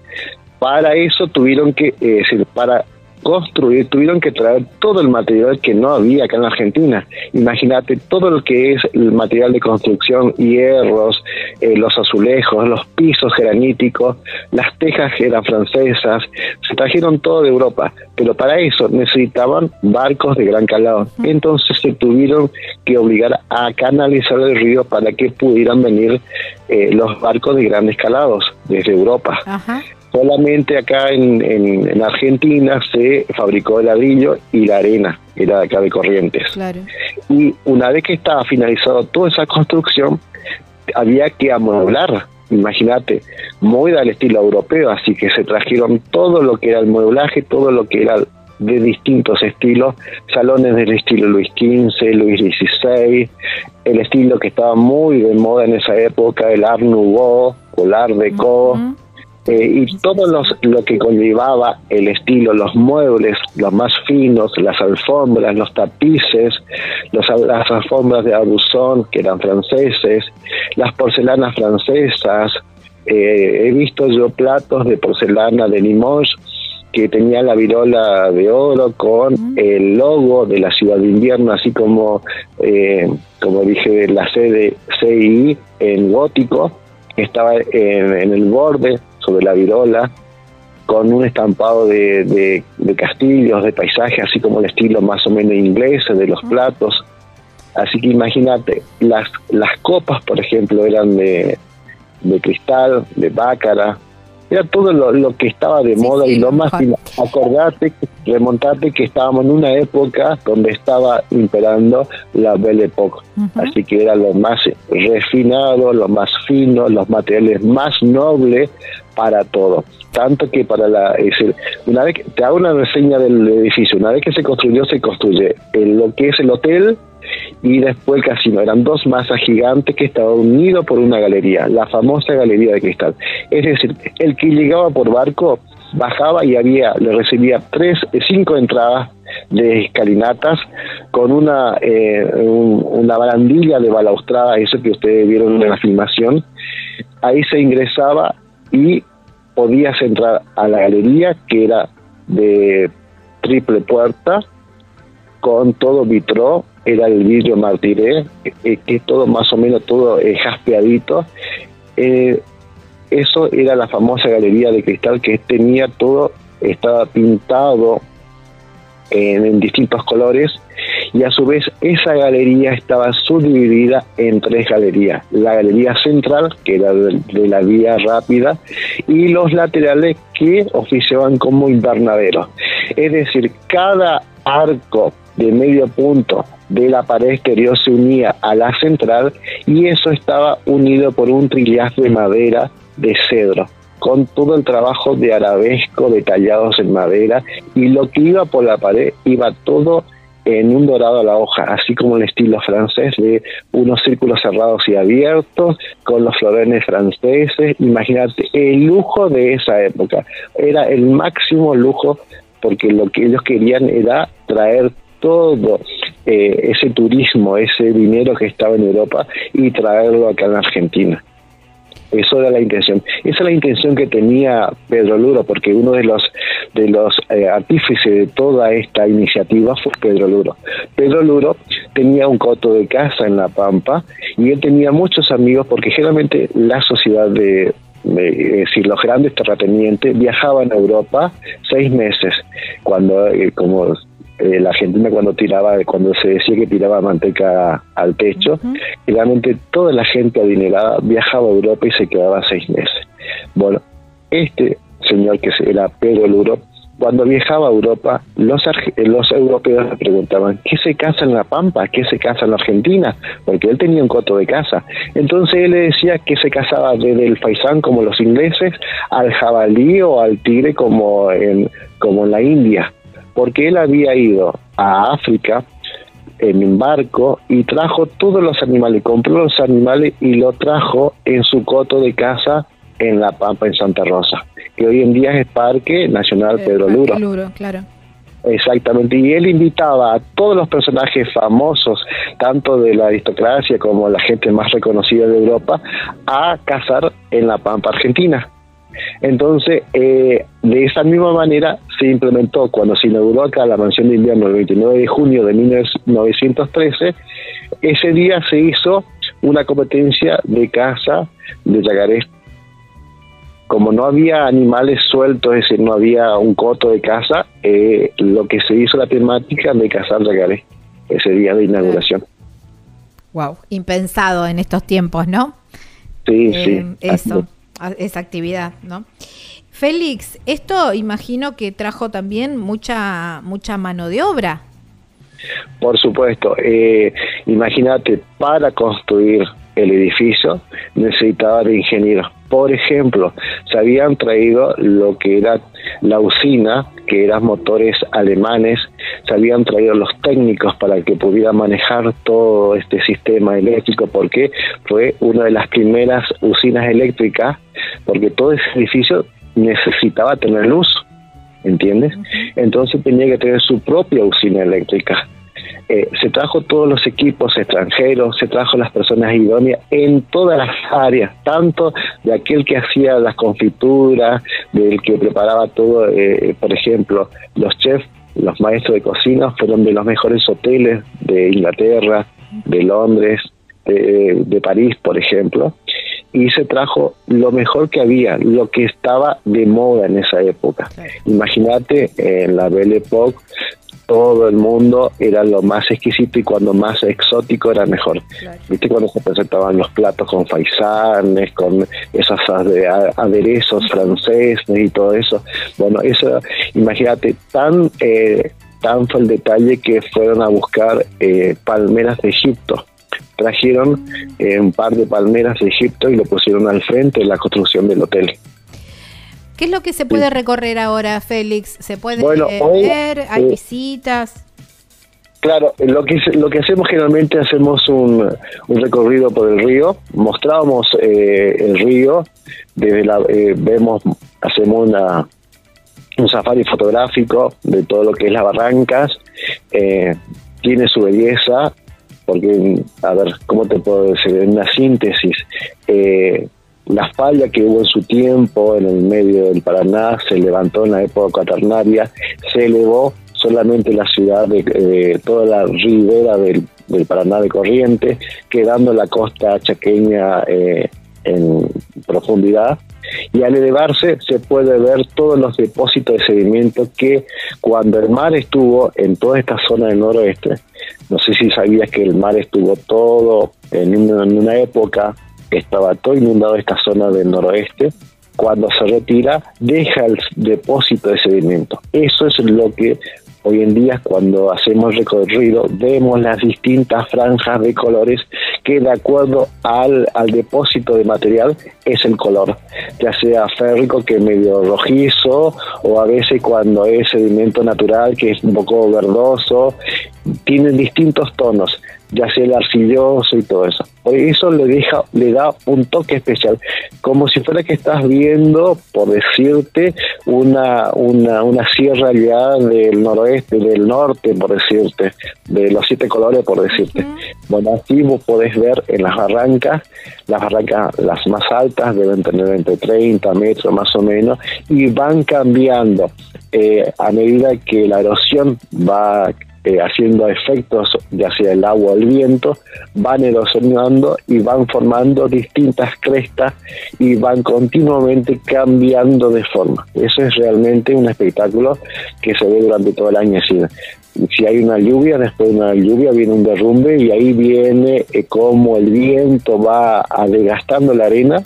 [0.59, 2.85] para eso tuvieron que, eh, decir, para
[3.25, 7.07] construir, tuvieron que traer todo el material que no había acá en Argentina.
[7.33, 11.25] Imagínate todo lo que es el material de construcción, hierros,
[11.61, 14.19] eh, los azulejos, los pisos graníticos,
[14.53, 16.23] las tejas eran francesas,
[16.69, 21.09] se trajeron todo de Europa, pero para eso necesitaban barcos de gran calado.
[21.23, 22.51] Entonces se tuvieron
[22.85, 26.21] que obligar a canalizar el río para que pudieran venir
[26.69, 29.39] eh, los barcos de grandes calados desde Europa.
[29.47, 29.83] Ajá.
[30.15, 35.81] Solamente acá en, en, Argentina se fabricó el ladrillo y la arena, era de acá
[35.81, 36.57] de Corrientes.
[37.29, 40.21] Y una vez que estaba finalizado toda esa construcción,
[40.95, 43.23] había que amueblar, imagínate,
[43.61, 47.73] muy al estilo europeo, así que se trajeron todo lo que era el mueblaje, todo
[47.73, 48.15] lo que era
[48.61, 49.97] de distintos estilos,
[50.33, 53.29] salones del estilo Luis XV, Luis XVI,
[53.85, 57.93] el estilo que estaba muy de moda en esa época, el Art Nouveau o el
[57.93, 58.79] Art Deco,
[59.47, 64.81] eh, y todo los, lo que conllevaba el estilo, los muebles, los más finos, las
[64.81, 66.55] alfombras, los tapices,
[67.13, 70.25] los, las alfombras de abusón, que eran franceses,
[70.77, 72.53] las porcelanas francesas,
[73.05, 76.35] eh, he visto yo platos de porcelana de Limoges
[76.91, 81.73] que tenía la virola de oro con el logo de la ciudad de invierno, así
[81.73, 82.23] como,
[82.61, 83.11] eh,
[83.43, 86.71] como dije, la sede CI en gótico,
[87.17, 90.11] estaba en, en el borde sobre la virola,
[90.87, 92.63] con un estampado de,
[92.97, 97.05] castillos, de paisajes, así como el estilo más o menos inglés de los platos.
[97.75, 101.59] Así que imagínate, las, las copas, por ejemplo, eran de,
[102.23, 103.99] de cristal, de bácara,
[104.51, 106.73] era todo lo, que estaba de moda y lo más
[107.19, 107.93] acordate,
[108.27, 113.21] remontarte que estábamos en una época donde estaba imperando la Belle Époque,
[113.55, 114.61] así que era lo más
[114.91, 118.71] refinado, lo más fino, los materiales más nobles
[119.15, 119.85] para todo.
[120.13, 121.55] Tanto que para la, es decir,
[121.87, 125.01] una vez que te hago una reseña del edificio, una vez que se construyó, se
[125.01, 126.97] construye en lo que es el hotel,
[127.63, 128.61] y después el casino.
[128.61, 133.15] Eran dos masas gigantes que estaban unidos por una galería, la famosa galería de cristal.
[133.51, 135.59] Es decir, el que llegaba por barco
[135.95, 137.99] bajaba y había, le recibía tres,
[138.29, 139.11] cinco entradas
[139.51, 140.59] de escalinatas
[141.11, 146.45] con una, eh, una barandilla de balaustrada, eso que ustedes vieron en la filmación.
[147.23, 148.35] Ahí se ingresaba
[148.75, 149.05] y
[149.55, 151.89] podías entrar a la galería que era
[152.27, 152.91] de
[153.41, 154.41] triple puerta
[155.41, 160.19] con todo vitró era el vidrio martiré, eh, que es todo más o menos todo
[160.21, 161.25] eh, jaspeadito.
[161.97, 162.43] Eh,
[163.11, 168.01] eso era la famosa galería de cristal que tenía todo, estaba pintado
[169.11, 170.51] en, distintos colores
[171.15, 175.25] y a su vez esa galería estaba subdividida en tres galerías.
[175.31, 178.59] La galería central, que era de, la vía rápida,
[179.07, 182.49] y los laterales que oficiaban como invernaderos.
[182.97, 188.77] Es decir, cada arco de medio punto de la pared exterior se unía a la
[188.81, 189.33] central
[189.67, 193.67] y eso estaba unido por un trillaje de madera de cedro
[193.99, 197.43] con todo el trabajo de arabesco detallados en madera
[197.75, 200.05] y lo que iba por la pared iba todo
[200.45, 203.43] en un dorado a la hoja, así como el estilo francés de
[203.73, 207.77] unos círculos cerrados y abiertos, con los florones franceses.
[207.79, 210.25] Imagínate, el lujo de esa época
[210.55, 212.19] era el máximo lujo
[212.61, 214.91] porque lo que ellos querían era traer
[215.21, 215.81] todo
[216.27, 221.25] eh, ese turismo, ese dinero que estaba en Europa y traerlo acá en Argentina.
[222.13, 223.03] Eso era la intención.
[223.25, 226.23] Esa es la intención que tenía Pedro Luro, porque uno de los
[226.75, 230.57] de los eh, artífices de toda esta iniciativa fue Pedro Luro.
[230.95, 231.57] Pedro Luro
[231.95, 234.05] tenía un coto de casa en La Pampa
[234.37, 237.73] y él tenía muchos amigos porque generalmente la sociedad de,
[238.05, 241.33] decir, los grandes terratenientes viajaban a Europa
[241.71, 242.35] seis meses,
[242.83, 243.95] cuando eh, como
[244.45, 248.61] eh, la Argentina cuando tiraba, cuando se decía que tiraba manteca al techo,
[249.07, 253.09] realmente toda la gente adinerada viajaba a Europa y se quedaba seis meses.
[253.55, 253.81] Bueno,
[254.31, 254.77] este
[255.09, 256.59] señor que era Pedro Luro,
[256.99, 258.63] cuando viajaba a Europa, los,
[258.97, 261.89] los europeos le preguntaban, ¿qué se casa en La Pampa?
[261.89, 263.17] ¿Qué se casa en la Argentina?
[263.47, 264.85] Porque él tenía un coto de casa.
[265.15, 268.75] Entonces él le decía que se casaba desde el faisán como los ingleses,
[269.11, 272.93] al jabalí o al tigre como en, como en la India
[273.35, 275.65] porque él había ido a África
[276.39, 281.43] en un barco y trajo todos los animales, compró los animales y lo trajo en
[281.45, 282.67] su coto de casa
[282.99, 284.45] en La Pampa, en Santa Rosa,
[284.77, 287.19] que hoy en día es Parque Nacional Pedro Luro.
[287.19, 287.81] Luro, claro.
[288.45, 292.05] Exactamente, y él invitaba a todos los personajes famosos,
[292.39, 295.81] tanto de la aristocracia como la gente más reconocida de Europa,
[296.27, 298.47] a cazar en La Pampa, Argentina.
[299.21, 304.17] Entonces, eh, de esa misma manera se implementó cuando se inauguró acá la mansión de
[304.17, 307.15] invierno el 29 de junio de 1913,
[307.83, 309.05] ese día se hizo
[309.43, 311.29] una competencia de caza
[311.65, 312.25] de yacarés.
[313.67, 318.47] Como no había animales sueltos, es decir, no había un coto de caza, eh, lo
[318.47, 320.63] que se hizo la temática de cazar yacarés
[321.09, 322.25] ese día de inauguración.
[323.33, 325.55] Wow, impensado en estos tiempos, ¿no?
[326.27, 326.71] Sí, sí.
[326.71, 327.47] Eh, eso
[327.99, 329.05] esa actividad, ¿no?
[329.71, 334.63] Félix, esto imagino que trajo también mucha mucha mano de obra.
[335.81, 337.13] Por supuesto, eh,
[337.47, 339.43] imagínate, para construir
[339.77, 340.61] el edificio
[340.95, 342.31] necesitaba de ingenieros.
[342.55, 343.33] Por ejemplo,
[343.69, 345.59] se habían traído lo que era
[346.03, 348.79] la usina, que eran motores alemanes,
[349.27, 354.53] se habían traído los técnicos para que pudieran manejar todo este sistema eléctrico, porque
[354.85, 357.59] fue una de las primeras usinas eléctricas,
[358.05, 359.27] porque todo ese edificio
[359.57, 360.87] necesitaba tener luz,
[361.65, 362.13] ¿entiendes?
[362.55, 365.27] Entonces tenía que tener su propia usina eléctrica.
[365.89, 370.75] Eh, se trajo todos los equipos extranjeros, se trajo las personas idóneas en todas las
[370.91, 377.29] áreas, tanto de aquel que hacía las confituras, del que preparaba todo, eh, por ejemplo,
[377.57, 382.27] los chefs, los maestros de cocina fueron de los mejores hoteles de Inglaterra,
[382.65, 383.41] de Londres,
[383.85, 385.75] de, París, por ejemplo,
[386.33, 390.89] y se trajo lo mejor que había, lo que estaba de moda en esa época.
[391.27, 393.37] Imagínate en la Belle Époque
[394.07, 398.21] todo el mundo era lo más exquisito y cuando más exótico era mejor.
[398.69, 402.41] ¿Viste cuando se presentaban los platos con faisanes, con esos
[403.17, 405.43] aderezos franceses y todo eso?
[405.79, 406.41] Bueno, eso,
[406.75, 412.85] imagínate, tan, eh, tan fue el detalle que fueron a buscar eh, palmeras de Egipto.
[413.37, 414.05] Trajeron
[414.39, 417.89] eh, un par de palmeras de Egipto y lo pusieron al frente de la construcción
[417.89, 418.39] del hotel.
[419.57, 421.77] ¿Qué es lo que se puede recorrer ahora, Félix?
[421.81, 423.27] ¿Se puede ver?
[423.31, 424.45] ¿Hay visitas?
[425.41, 428.35] Claro, lo que lo que hacemos generalmente hacemos un,
[428.69, 432.25] recorrido por el río, mostramos eh, el río,
[432.75, 434.03] desde la eh, vemos,
[434.41, 435.29] hacemos una
[436.17, 439.13] un safari fotográfico de todo lo que es las barrancas,
[439.73, 440.15] eh,
[440.63, 441.73] tiene su belleza,
[442.25, 444.37] porque, a ver, ¿cómo te puedo decir?
[444.37, 445.37] En una síntesis,
[445.87, 446.49] eh,
[446.87, 450.93] la falla que hubo en su tiempo en el medio del Paraná se levantó en
[450.93, 452.11] la época cuaternaria,
[452.53, 456.67] se elevó solamente la ciudad de toda la ribera del,
[457.07, 458.19] Paraná de Corriente,
[458.49, 460.89] quedando la costa chaqueña eh,
[461.25, 461.67] en
[462.07, 462.79] profundidad.
[463.33, 467.27] Y al elevarse se puede ver todos los depósitos de sedimento que
[467.61, 470.55] cuando el mar estuvo en toda esta zona del noroeste,
[471.11, 475.15] no sé si sabías que el mar estuvo todo en una época
[475.59, 477.91] estaba todo inundado esta zona del noroeste,
[478.37, 481.81] cuando se retira deja el depósito de sedimento.
[481.93, 482.99] Eso es lo que
[483.45, 488.21] hoy en día cuando hacemos recorrido vemos las distintas franjas de colores
[488.65, 492.57] que de acuerdo al, al depósito de material es el color,
[492.99, 498.31] ya sea férrico que es medio rojizo o a veces cuando es sedimento natural que
[498.31, 499.75] es un poco verdoso
[500.45, 501.79] tienen distintos tonos,
[502.11, 503.85] ya sea el arcilloso y todo eso.
[504.03, 506.59] Por eso le deja, le da un toque especial,
[507.01, 509.95] como si fuera que estás viendo, por decirte,
[510.27, 515.13] una, una, una sierra allá del noroeste, del norte, por decirte,
[515.49, 517.07] de los siete colores, por decirte.
[517.49, 519.83] Bueno, aquí vos podés ver en las barrancas,
[520.27, 524.39] las barrancas las más altas deben tener entre 30 metros más o menos,
[524.69, 526.11] y van cambiando
[526.53, 529.33] eh, a medida que la erosión va
[529.65, 532.59] eh, haciendo efectos, ya sea el agua o el viento,
[532.95, 536.53] van erosionando y van formando distintas crestas
[536.99, 539.87] y van continuamente cambiando de forma.
[539.95, 541.79] Eso es realmente un espectáculo
[542.21, 543.39] que se ve durante todo el año.
[543.39, 543.61] Así
[544.37, 548.25] si hay una lluvia, después de una lluvia viene un derrumbe y ahí viene eh,
[548.25, 551.43] como el viento va desgastando la arena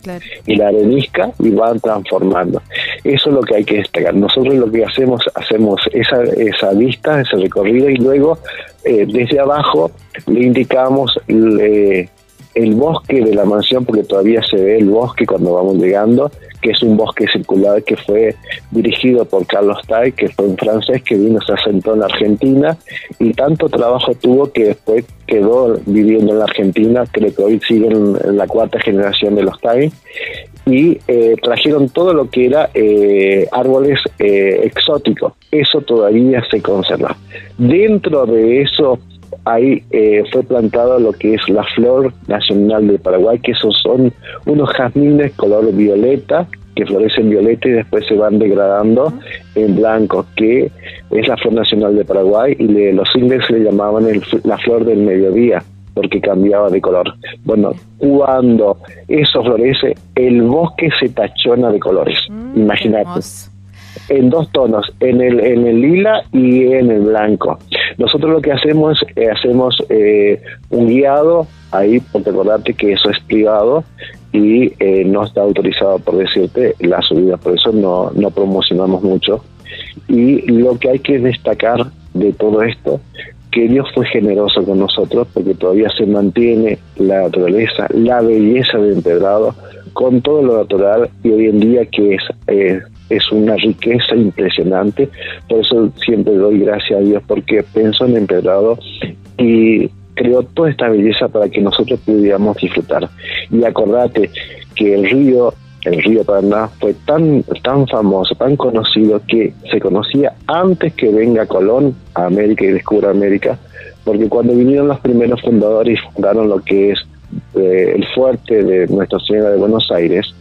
[0.47, 2.61] y la arenisca y van transformando.
[3.05, 4.14] Eso es lo que hay que destacar.
[4.14, 8.39] Nosotros lo que hacemos, hacemos esa, esa vista, ese recorrido y luego
[8.85, 9.91] eh, desde abajo
[10.27, 11.19] le indicamos
[12.59, 16.31] el bosque de la mansión, porque todavía se ve el bosque cuando vamos llegando,
[16.61, 18.35] que es un bosque circular que fue
[18.71, 22.77] dirigido por Carlos Tay, que fue un francés que vino, se asentó en Argentina
[23.19, 28.17] y tanto trabajo tuvo que después quedó viviendo en la Argentina, creo que hoy siguen
[28.25, 29.93] en la cuarta generación de los Tay,
[30.67, 35.33] y eh, trajeron todo lo que era eh, árboles eh, exóticos.
[35.51, 37.17] Eso todavía se conserva.
[37.57, 38.99] Dentro de eso
[39.45, 44.12] ahí eh, fue plantado lo que es la flor nacional de Paraguay, que esos son
[44.47, 49.12] unos jazmines color violeta, que florecen violeta y después se van degradando
[49.55, 50.70] en blanco, que
[51.11, 54.07] es la flor nacional de Paraguay y los ingleses le llamaban
[54.45, 55.62] la flor del mediodía
[55.95, 57.12] porque cambiaba de color.
[57.45, 62.16] Bueno, cuando eso florece, el bosque se tachona de colores.
[62.31, 63.20] Mm, Imagínate
[64.09, 67.59] en dos tonos, en el, en el lila y en el blanco.
[67.99, 70.41] Nosotros lo que hacemos es eh, hacemos eh,
[70.71, 73.85] un guiado ahí, porque acordate que eso es privado
[74.33, 79.45] y eh, no está autorizado por decirte la subida, por eso no, no promocionamos mucho.
[80.07, 83.01] Y lo que hay que destacar de todo esto,
[83.51, 88.93] que Dios fue generoso con nosotros porque todavía se mantiene la naturaleza, la belleza de
[88.93, 89.55] empedrado,
[89.93, 92.23] con todo lo natural y hoy en día que es
[93.11, 95.09] es una riqueza impresionante.
[95.49, 98.79] Por eso siempre doy gracias a Dios porque pensó en Empedrado
[99.39, 103.09] y creó toda esta belleza para que nosotros pudiéramos disfrutar.
[103.51, 104.31] Y acordate
[104.75, 105.55] que el río,
[105.85, 111.47] el río Paraná, fue tan, tan famoso, tan conocido que se conocía antes que venga
[111.47, 113.59] Colón a América y descubra América,
[114.05, 116.99] porque cuando vinieron los primeros fundadores y fundaron lo que es
[117.55, 120.35] eh, el fuerte de Nuestra Señora de Buenos Aires,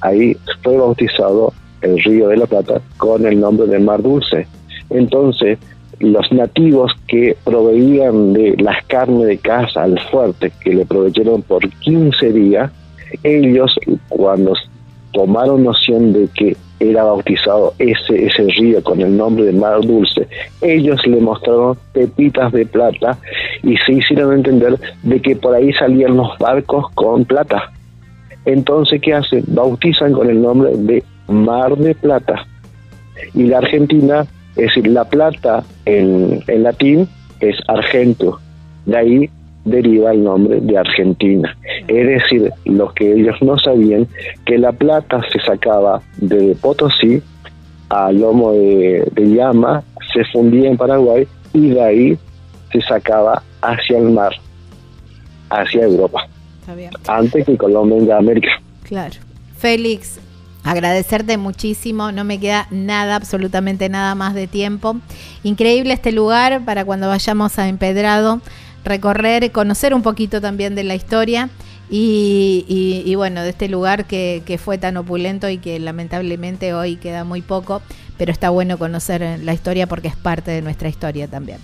[0.00, 1.52] ahí fue bautizado
[1.82, 4.46] el río de la Plata con el nombre de Mar Dulce.
[4.90, 5.58] Entonces,
[6.00, 11.68] los nativos que proveían de las carnes de caza al fuerte, que le proveyeron por
[11.68, 12.70] 15 días,
[13.22, 13.74] ellos
[14.08, 14.54] cuando
[15.12, 20.26] tomaron noción de que era bautizado ese, ese río con el nombre de Mar Dulce,
[20.62, 23.18] ellos le mostraron pepitas de plata
[23.62, 27.70] y se hicieron entender de que por ahí salían los barcos con plata.
[28.46, 29.44] Entonces, ¿qué hacen?
[29.48, 32.46] Bautizan con el nombre de Mar de Plata.
[33.34, 34.26] Y la Argentina,
[34.56, 37.08] es decir, la plata en, en latín
[37.40, 38.38] es argento.
[38.86, 39.30] De ahí
[39.64, 41.56] deriva el nombre de Argentina.
[41.88, 44.06] Es decir, lo que ellos no sabían,
[44.46, 47.22] que la plata se sacaba de Potosí
[47.88, 52.18] a lomo de, llama, se fundía en Paraguay y de ahí
[52.72, 54.32] se sacaba hacia el mar,
[55.50, 56.26] hacia Europa.
[57.08, 58.50] Antes que Colombia venga a América.
[58.84, 59.16] Claro.
[59.56, 60.20] Félix,
[60.62, 64.96] Agradecerte muchísimo, no me queda nada, absolutamente nada más de tiempo.
[65.42, 68.42] Increíble este lugar para cuando vayamos a Empedrado,
[68.84, 71.48] recorrer, conocer un poquito también de la historia
[71.92, 77.42] y, bueno, de este lugar que, fue tan opulento y que lamentablemente hoy queda muy
[77.42, 77.82] poco,
[78.16, 81.58] pero está bueno conocer la historia porque es parte de nuestra historia también.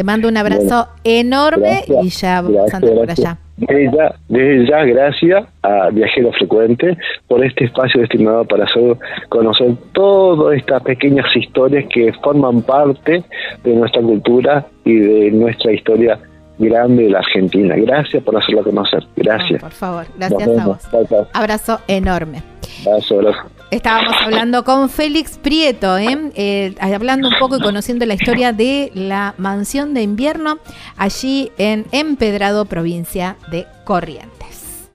[0.00, 3.36] Te mando un abrazo enorme y ya vamos a andar por allá.
[3.58, 6.96] Desde ya, gracias a Viajero Frecuente
[7.28, 8.96] por este espacio destinado para hacer
[9.28, 13.22] conocer todas estas pequeñas historias que forman parte
[13.62, 16.18] de nuestra cultura y de nuestra historia
[16.58, 17.76] grande de la Argentina.
[17.76, 19.04] Gracias por hacerlo conocer.
[19.16, 19.60] Gracias.
[19.60, 20.88] por favor, gracias a vos.
[21.34, 22.42] Abrazo enorme.
[22.86, 23.59] Abrazo, abrazo.
[23.70, 26.32] Estábamos hablando con Félix Prieto, ¿eh?
[26.34, 26.74] ¿eh?
[26.80, 30.58] hablando un poco y conociendo la historia de la mansión de invierno
[30.96, 34.88] allí en Empedrado, provincia de Corrientes.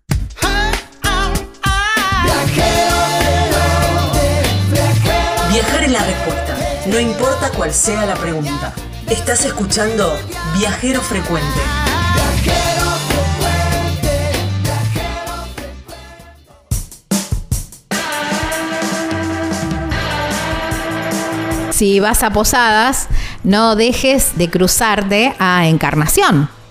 [5.51, 6.57] Viajar es la respuesta,
[6.87, 8.73] no importa cuál sea la pregunta.
[9.09, 10.17] Estás escuchando
[10.57, 11.84] Viajero Frecuente.
[21.75, 23.09] Si vas a Posadas,
[23.43, 26.47] no dejes de cruzarte a Encarnación.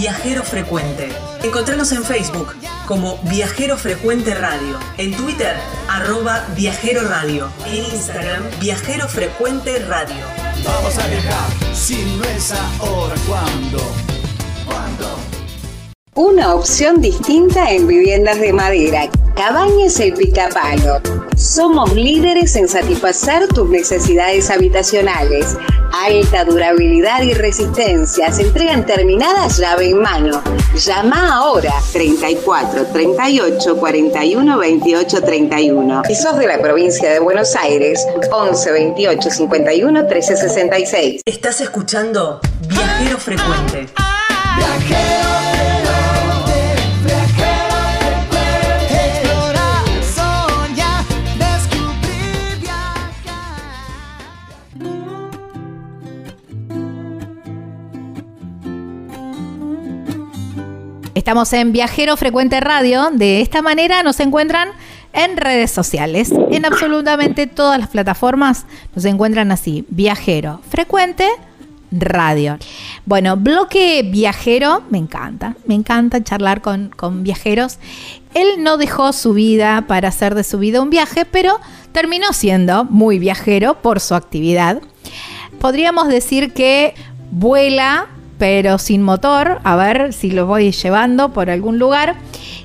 [0.00, 1.10] Viajero Frecuente.
[1.42, 5.54] Encontranos en Facebook como Viajero Frecuente Radio, en Twitter
[5.90, 10.24] arroba Viajero Radio, en Instagram Viajero Frecuente Radio.
[10.64, 13.78] Vamos a viajar, si no es ahora, ¿cuándo?
[14.64, 15.39] ¿Cuándo?
[16.16, 19.08] Una opción distinta en viviendas de madera.
[19.36, 21.00] Cabañas El Picapalo.
[21.36, 25.56] Somos líderes en satisfacer tus necesidades habitacionales.
[25.92, 28.32] Alta durabilidad y resistencia.
[28.32, 30.42] Se entregan terminadas llave en mano.
[30.74, 36.02] Llama ahora 34 38 41 28 31.
[36.08, 41.22] Si sos de la provincia de Buenos Aires, 11 28 51 13 66.
[41.24, 43.86] Estás escuchando Viajero Frecuente.
[44.56, 45.29] Viajero
[61.30, 63.10] Estamos en Viajero Frecuente Radio.
[63.12, 64.70] De esta manera nos encuentran
[65.12, 66.32] en redes sociales.
[66.50, 68.66] En absolutamente todas las plataformas
[68.96, 69.84] nos encuentran así.
[69.90, 71.28] Viajero Frecuente
[71.92, 72.58] Radio.
[73.06, 77.78] Bueno, bloque viajero, me encanta, me encanta charlar con, con, viajeros.
[78.34, 81.60] Él no dejó su vida para hacer de su vida un viaje, pero
[81.92, 84.82] terminó siendo muy viajero por su actividad.
[85.60, 86.96] Podríamos decir que
[87.30, 88.08] vuela
[88.40, 92.16] pero sin motor, a ver si lo voy llevando por algún lugar,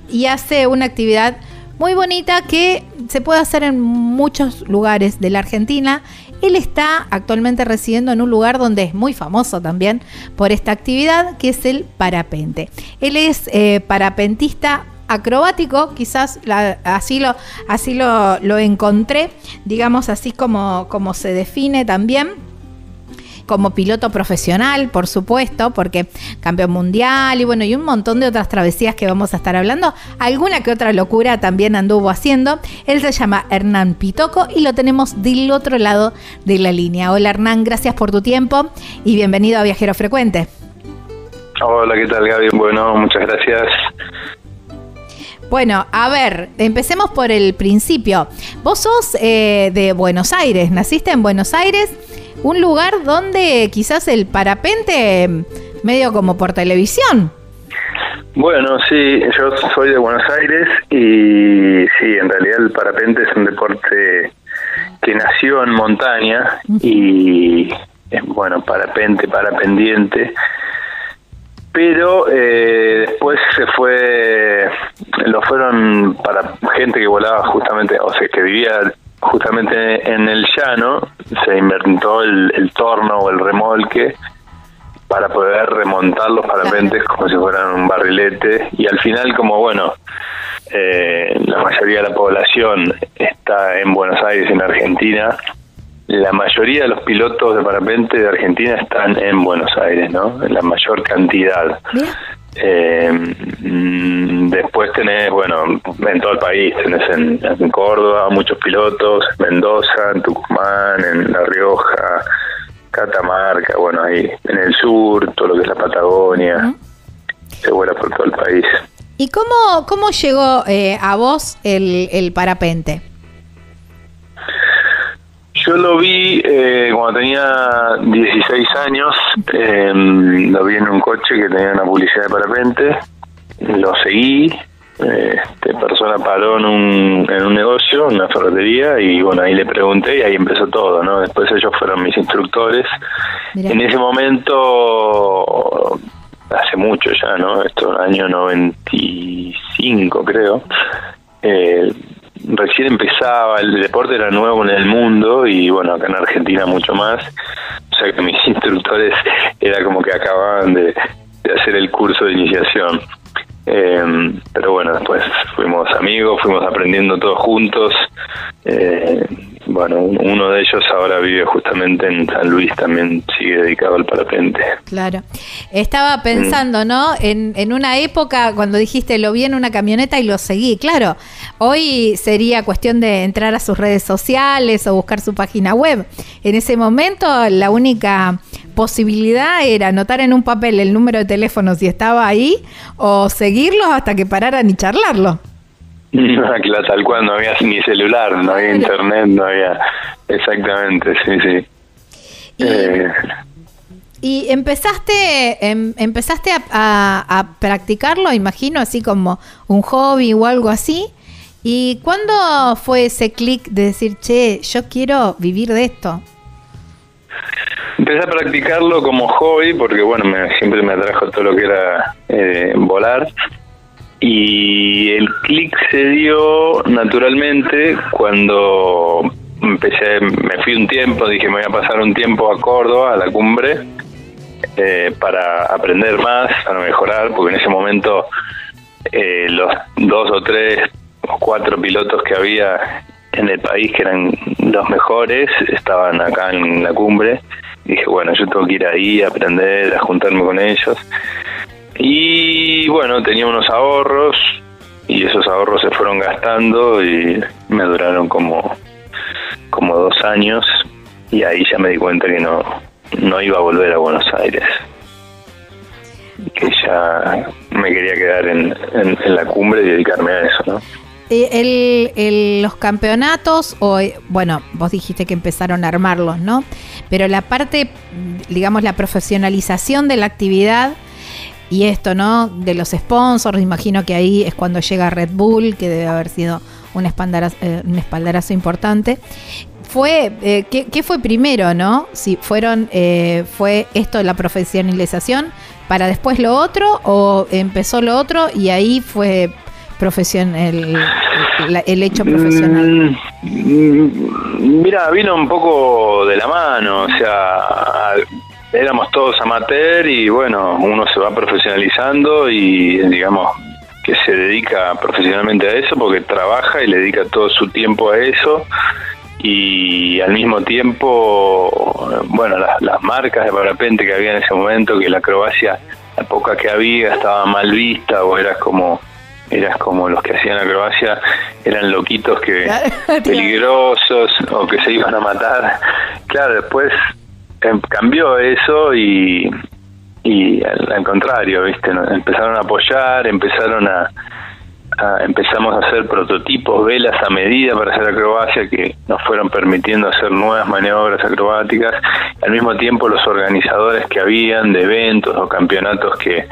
[0.10, 1.36] y hace una actividad
[1.78, 6.02] muy bonita que se puede hacer en muchos lugares de la Argentina.
[6.42, 10.02] Él está actualmente residiendo en un lugar donde es muy famoso también
[10.38, 12.70] por esta actividad, que es el parapente.
[13.02, 16.40] Él es eh, parapentista acrobático, quizás
[16.86, 17.36] así, lo,
[17.68, 19.30] así lo, lo, encontré,
[19.66, 22.55] digamos así como, como se define también
[23.46, 26.08] como piloto profesional, por supuesto, porque
[26.40, 29.94] campeón mundial y bueno, y un montón de otras travesías que vamos a estar hablando.
[30.20, 32.60] Alguna que otra locura también anduvo haciendo.
[32.86, 36.14] Él se llama Hernán Pitoco y lo tenemos del otro lado
[36.46, 37.12] de la línea.
[37.12, 38.70] Hola Hernán, gracias por tu tiempo
[39.04, 40.48] y bienvenido a Viajero Frecuente.
[41.62, 42.50] Hola, ¿qué tal Gaby?
[42.54, 43.68] Bueno, muchas gracias.
[45.50, 48.28] Bueno, a ver, empecemos por el principio.
[48.64, 51.90] Vos sos eh, de Buenos Aires, naciste en Buenos Aires
[52.46, 55.28] un lugar donde quizás el parapente
[55.84, 57.32] medio como por televisión.
[58.36, 63.46] Bueno, sí, yo soy de Buenos Aires y sí, en realidad el parapente es un
[63.46, 64.32] deporte
[65.02, 67.68] que nació en montaña y
[68.12, 70.32] es bueno, parapente, parapendiente,
[71.72, 74.70] pero eh, después se fue,
[75.26, 78.94] lo fueron para gente que volaba justamente, o sea, que vivía
[79.32, 81.08] justamente en el llano
[81.46, 84.16] se inventó el, torno o el remolque
[85.08, 88.70] para poder remontar los parapentes como si fueran un barrilete.
[88.78, 89.94] Y al final como bueno
[90.72, 95.38] eh, la mayoría de la población está en Buenos Aires en Argentina
[96.08, 100.54] la mayoría de los pilotos de parapente de Argentina están en Buenos Aires no en
[100.54, 101.80] la mayor cantidad
[102.56, 110.12] eh, mm, después tenés, bueno, en todo el país, tenés en, Córdoba muchos pilotos, Mendoza,
[110.14, 112.24] en Tucumán, en La Rioja,
[112.92, 116.74] Catamarca, bueno, ahí en el sur, todo lo que es la Patagonia,
[117.50, 118.66] se vuela por todo el país.
[119.18, 123.02] ¿Y cómo, cómo llegó eh, a vos el, el parapente?
[125.66, 129.16] Yo lo vi eh, cuando tenía 16 años,
[129.52, 132.98] eh, lo vi en un coche que tenía una publicidad de parapente,
[133.62, 134.48] lo seguí,
[135.00, 139.56] eh, este persona paró en un, en un negocio, en una ferretería, y bueno, ahí
[139.56, 141.22] le pregunté y ahí empezó todo, ¿no?
[141.22, 142.86] Después ellos fueron mis instructores.
[143.56, 146.00] En ese momento,
[146.50, 147.62] hace mucho ya, ¿no?
[147.64, 150.62] Esto, año 95 creo,
[152.76, 156.94] recién empezaba, el deporte era nuevo en el mundo y bueno, acá en Argentina mucho
[156.94, 157.24] más.
[157.92, 159.14] O sea que mis instructores
[159.60, 160.94] era como que acababan de,
[161.44, 163.00] de hacer el curso de iniciación.
[163.68, 165.24] Eh, pero bueno, después
[165.56, 167.94] fuimos amigos, fuimos aprendiendo todos juntos.
[168.66, 169.26] Eh,
[169.68, 174.60] bueno, uno de ellos ahora vive justamente en San Luis, también sigue dedicado al parapente.
[174.86, 175.24] Claro.
[175.72, 177.14] Estaba pensando, ¿no?
[177.20, 181.16] En, en una época, cuando dijiste lo vi en una camioneta y lo seguí, claro.
[181.58, 186.06] Hoy sería cuestión de entrar a sus redes sociales o buscar su página web.
[186.44, 188.40] En ese momento, la única
[188.76, 192.58] posibilidad era anotar en un papel el número de teléfono si estaba ahí
[192.98, 195.40] o seguirlos hasta que pararan y charlarlo.
[196.62, 199.80] claro, tal cual, no había ni celular, no había internet, no había...
[200.28, 201.68] Exactamente, sí, sí.
[202.58, 203.12] Y, Eh,
[204.22, 210.70] y empezaste, em- empezaste a, a- a practicarlo, imagino, así como un hobby o algo
[210.70, 211.08] así.
[211.64, 216.22] ¿Y cuándo fue ese clic de decir, che, yo quiero vivir de esto?
[217.98, 222.16] Empecé a practicarlo como hobby porque, bueno, me- siempre me atrajo todo lo que era
[222.30, 223.28] eh, volar.
[224.20, 231.64] Y el clic se dio naturalmente cuando empecé, me fui un tiempo, dije me voy
[231.68, 233.80] a pasar un tiempo a Córdoba, a la cumbre,
[234.78, 238.26] eh, para aprender más, para mejorar, porque en ese momento
[239.12, 240.80] eh, los dos o tres
[241.22, 243.04] o cuatro pilotos que había
[243.34, 247.42] en el país que eran los mejores estaban acá en la cumbre.
[247.84, 250.98] Dije, bueno, yo tengo que ir ahí a aprender, a juntarme con ellos.
[251.98, 254.36] Y bueno, tenía unos ahorros
[255.08, 258.76] y esos ahorros se fueron gastando y me duraron como,
[259.70, 260.66] como dos años
[261.32, 262.64] y ahí ya me di cuenta que no,
[263.20, 264.64] no iba a volver a Buenos Aires.
[266.54, 270.82] Que ya me quería quedar en, en- la cumbre y dedicarme a eso, ¿no?
[271.30, 276.64] El- los campeonatos, o bueno, vos dijiste que empezaron a armarlos, ¿no?
[277.10, 277.90] Pero la parte,
[278.50, 280.94] digamos, la profesionalización de la actividad
[281.70, 282.48] y esto, ¿no?
[282.48, 286.62] De los sponsors, imagino que ahí es cuando llega Red Bull, que debe haber sido
[286.94, 289.18] un espaldarazo, eh, un espaldarazo importante.
[289.88, 292.08] Fue, eh, ¿qué, qué fue primero, no?
[292.14, 295.48] Si fueron, eh, fue esto la profesionalización
[295.88, 299.54] para después lo otro, o empezó lo otro y ahí fue
[300.00, 300.94] profesión, el,
[301.70, 303.18] la- el hecho profesional.
[303.44, 308.14] Mm, Mira, vino un poco de la mano, o sea,
[308.76, 313.52] éramos todos amateur y bueno, uno se va profesionalizando y digamos
[314.04, 318.18] que se dedica profesionalmente a eso porque trabaja y le dedica todo su tiempo a
[318.18, 318.66] eso
[319.40, 324.98] y al mismo tiempo, bueno, las, las marcas de parapente que había en ese momento,
[324.98, 325.80] que la acrobacia,
[326.18, 329.00] la poca que había, estaba mal vista o eras como
[329.52, 331.22] eras como los que hacían acrobacia,
[331.64, 332.68] eran loquitos que
[333.24, 335.80] peligrosos o que se iban a matar.
[336.28, 336.92] Claro, después
[337.90, 339.50] cambió eso y,
[340.24, 341.92] y al, contrario, ¿viste?
[341.92, 344.10] Empezaron a apoyar, empezaron a,
[345.22, 350.32] empezamos a hacer prototipos, velas a medida para hacer acrobacia que nos fueron permitiendo hacer
[350.32, 351.94] nuevas maniobras acrobáticas.
[352.42, 356.48] Al mismo tiempo los organizadores que habían de eventos o campeonatos que,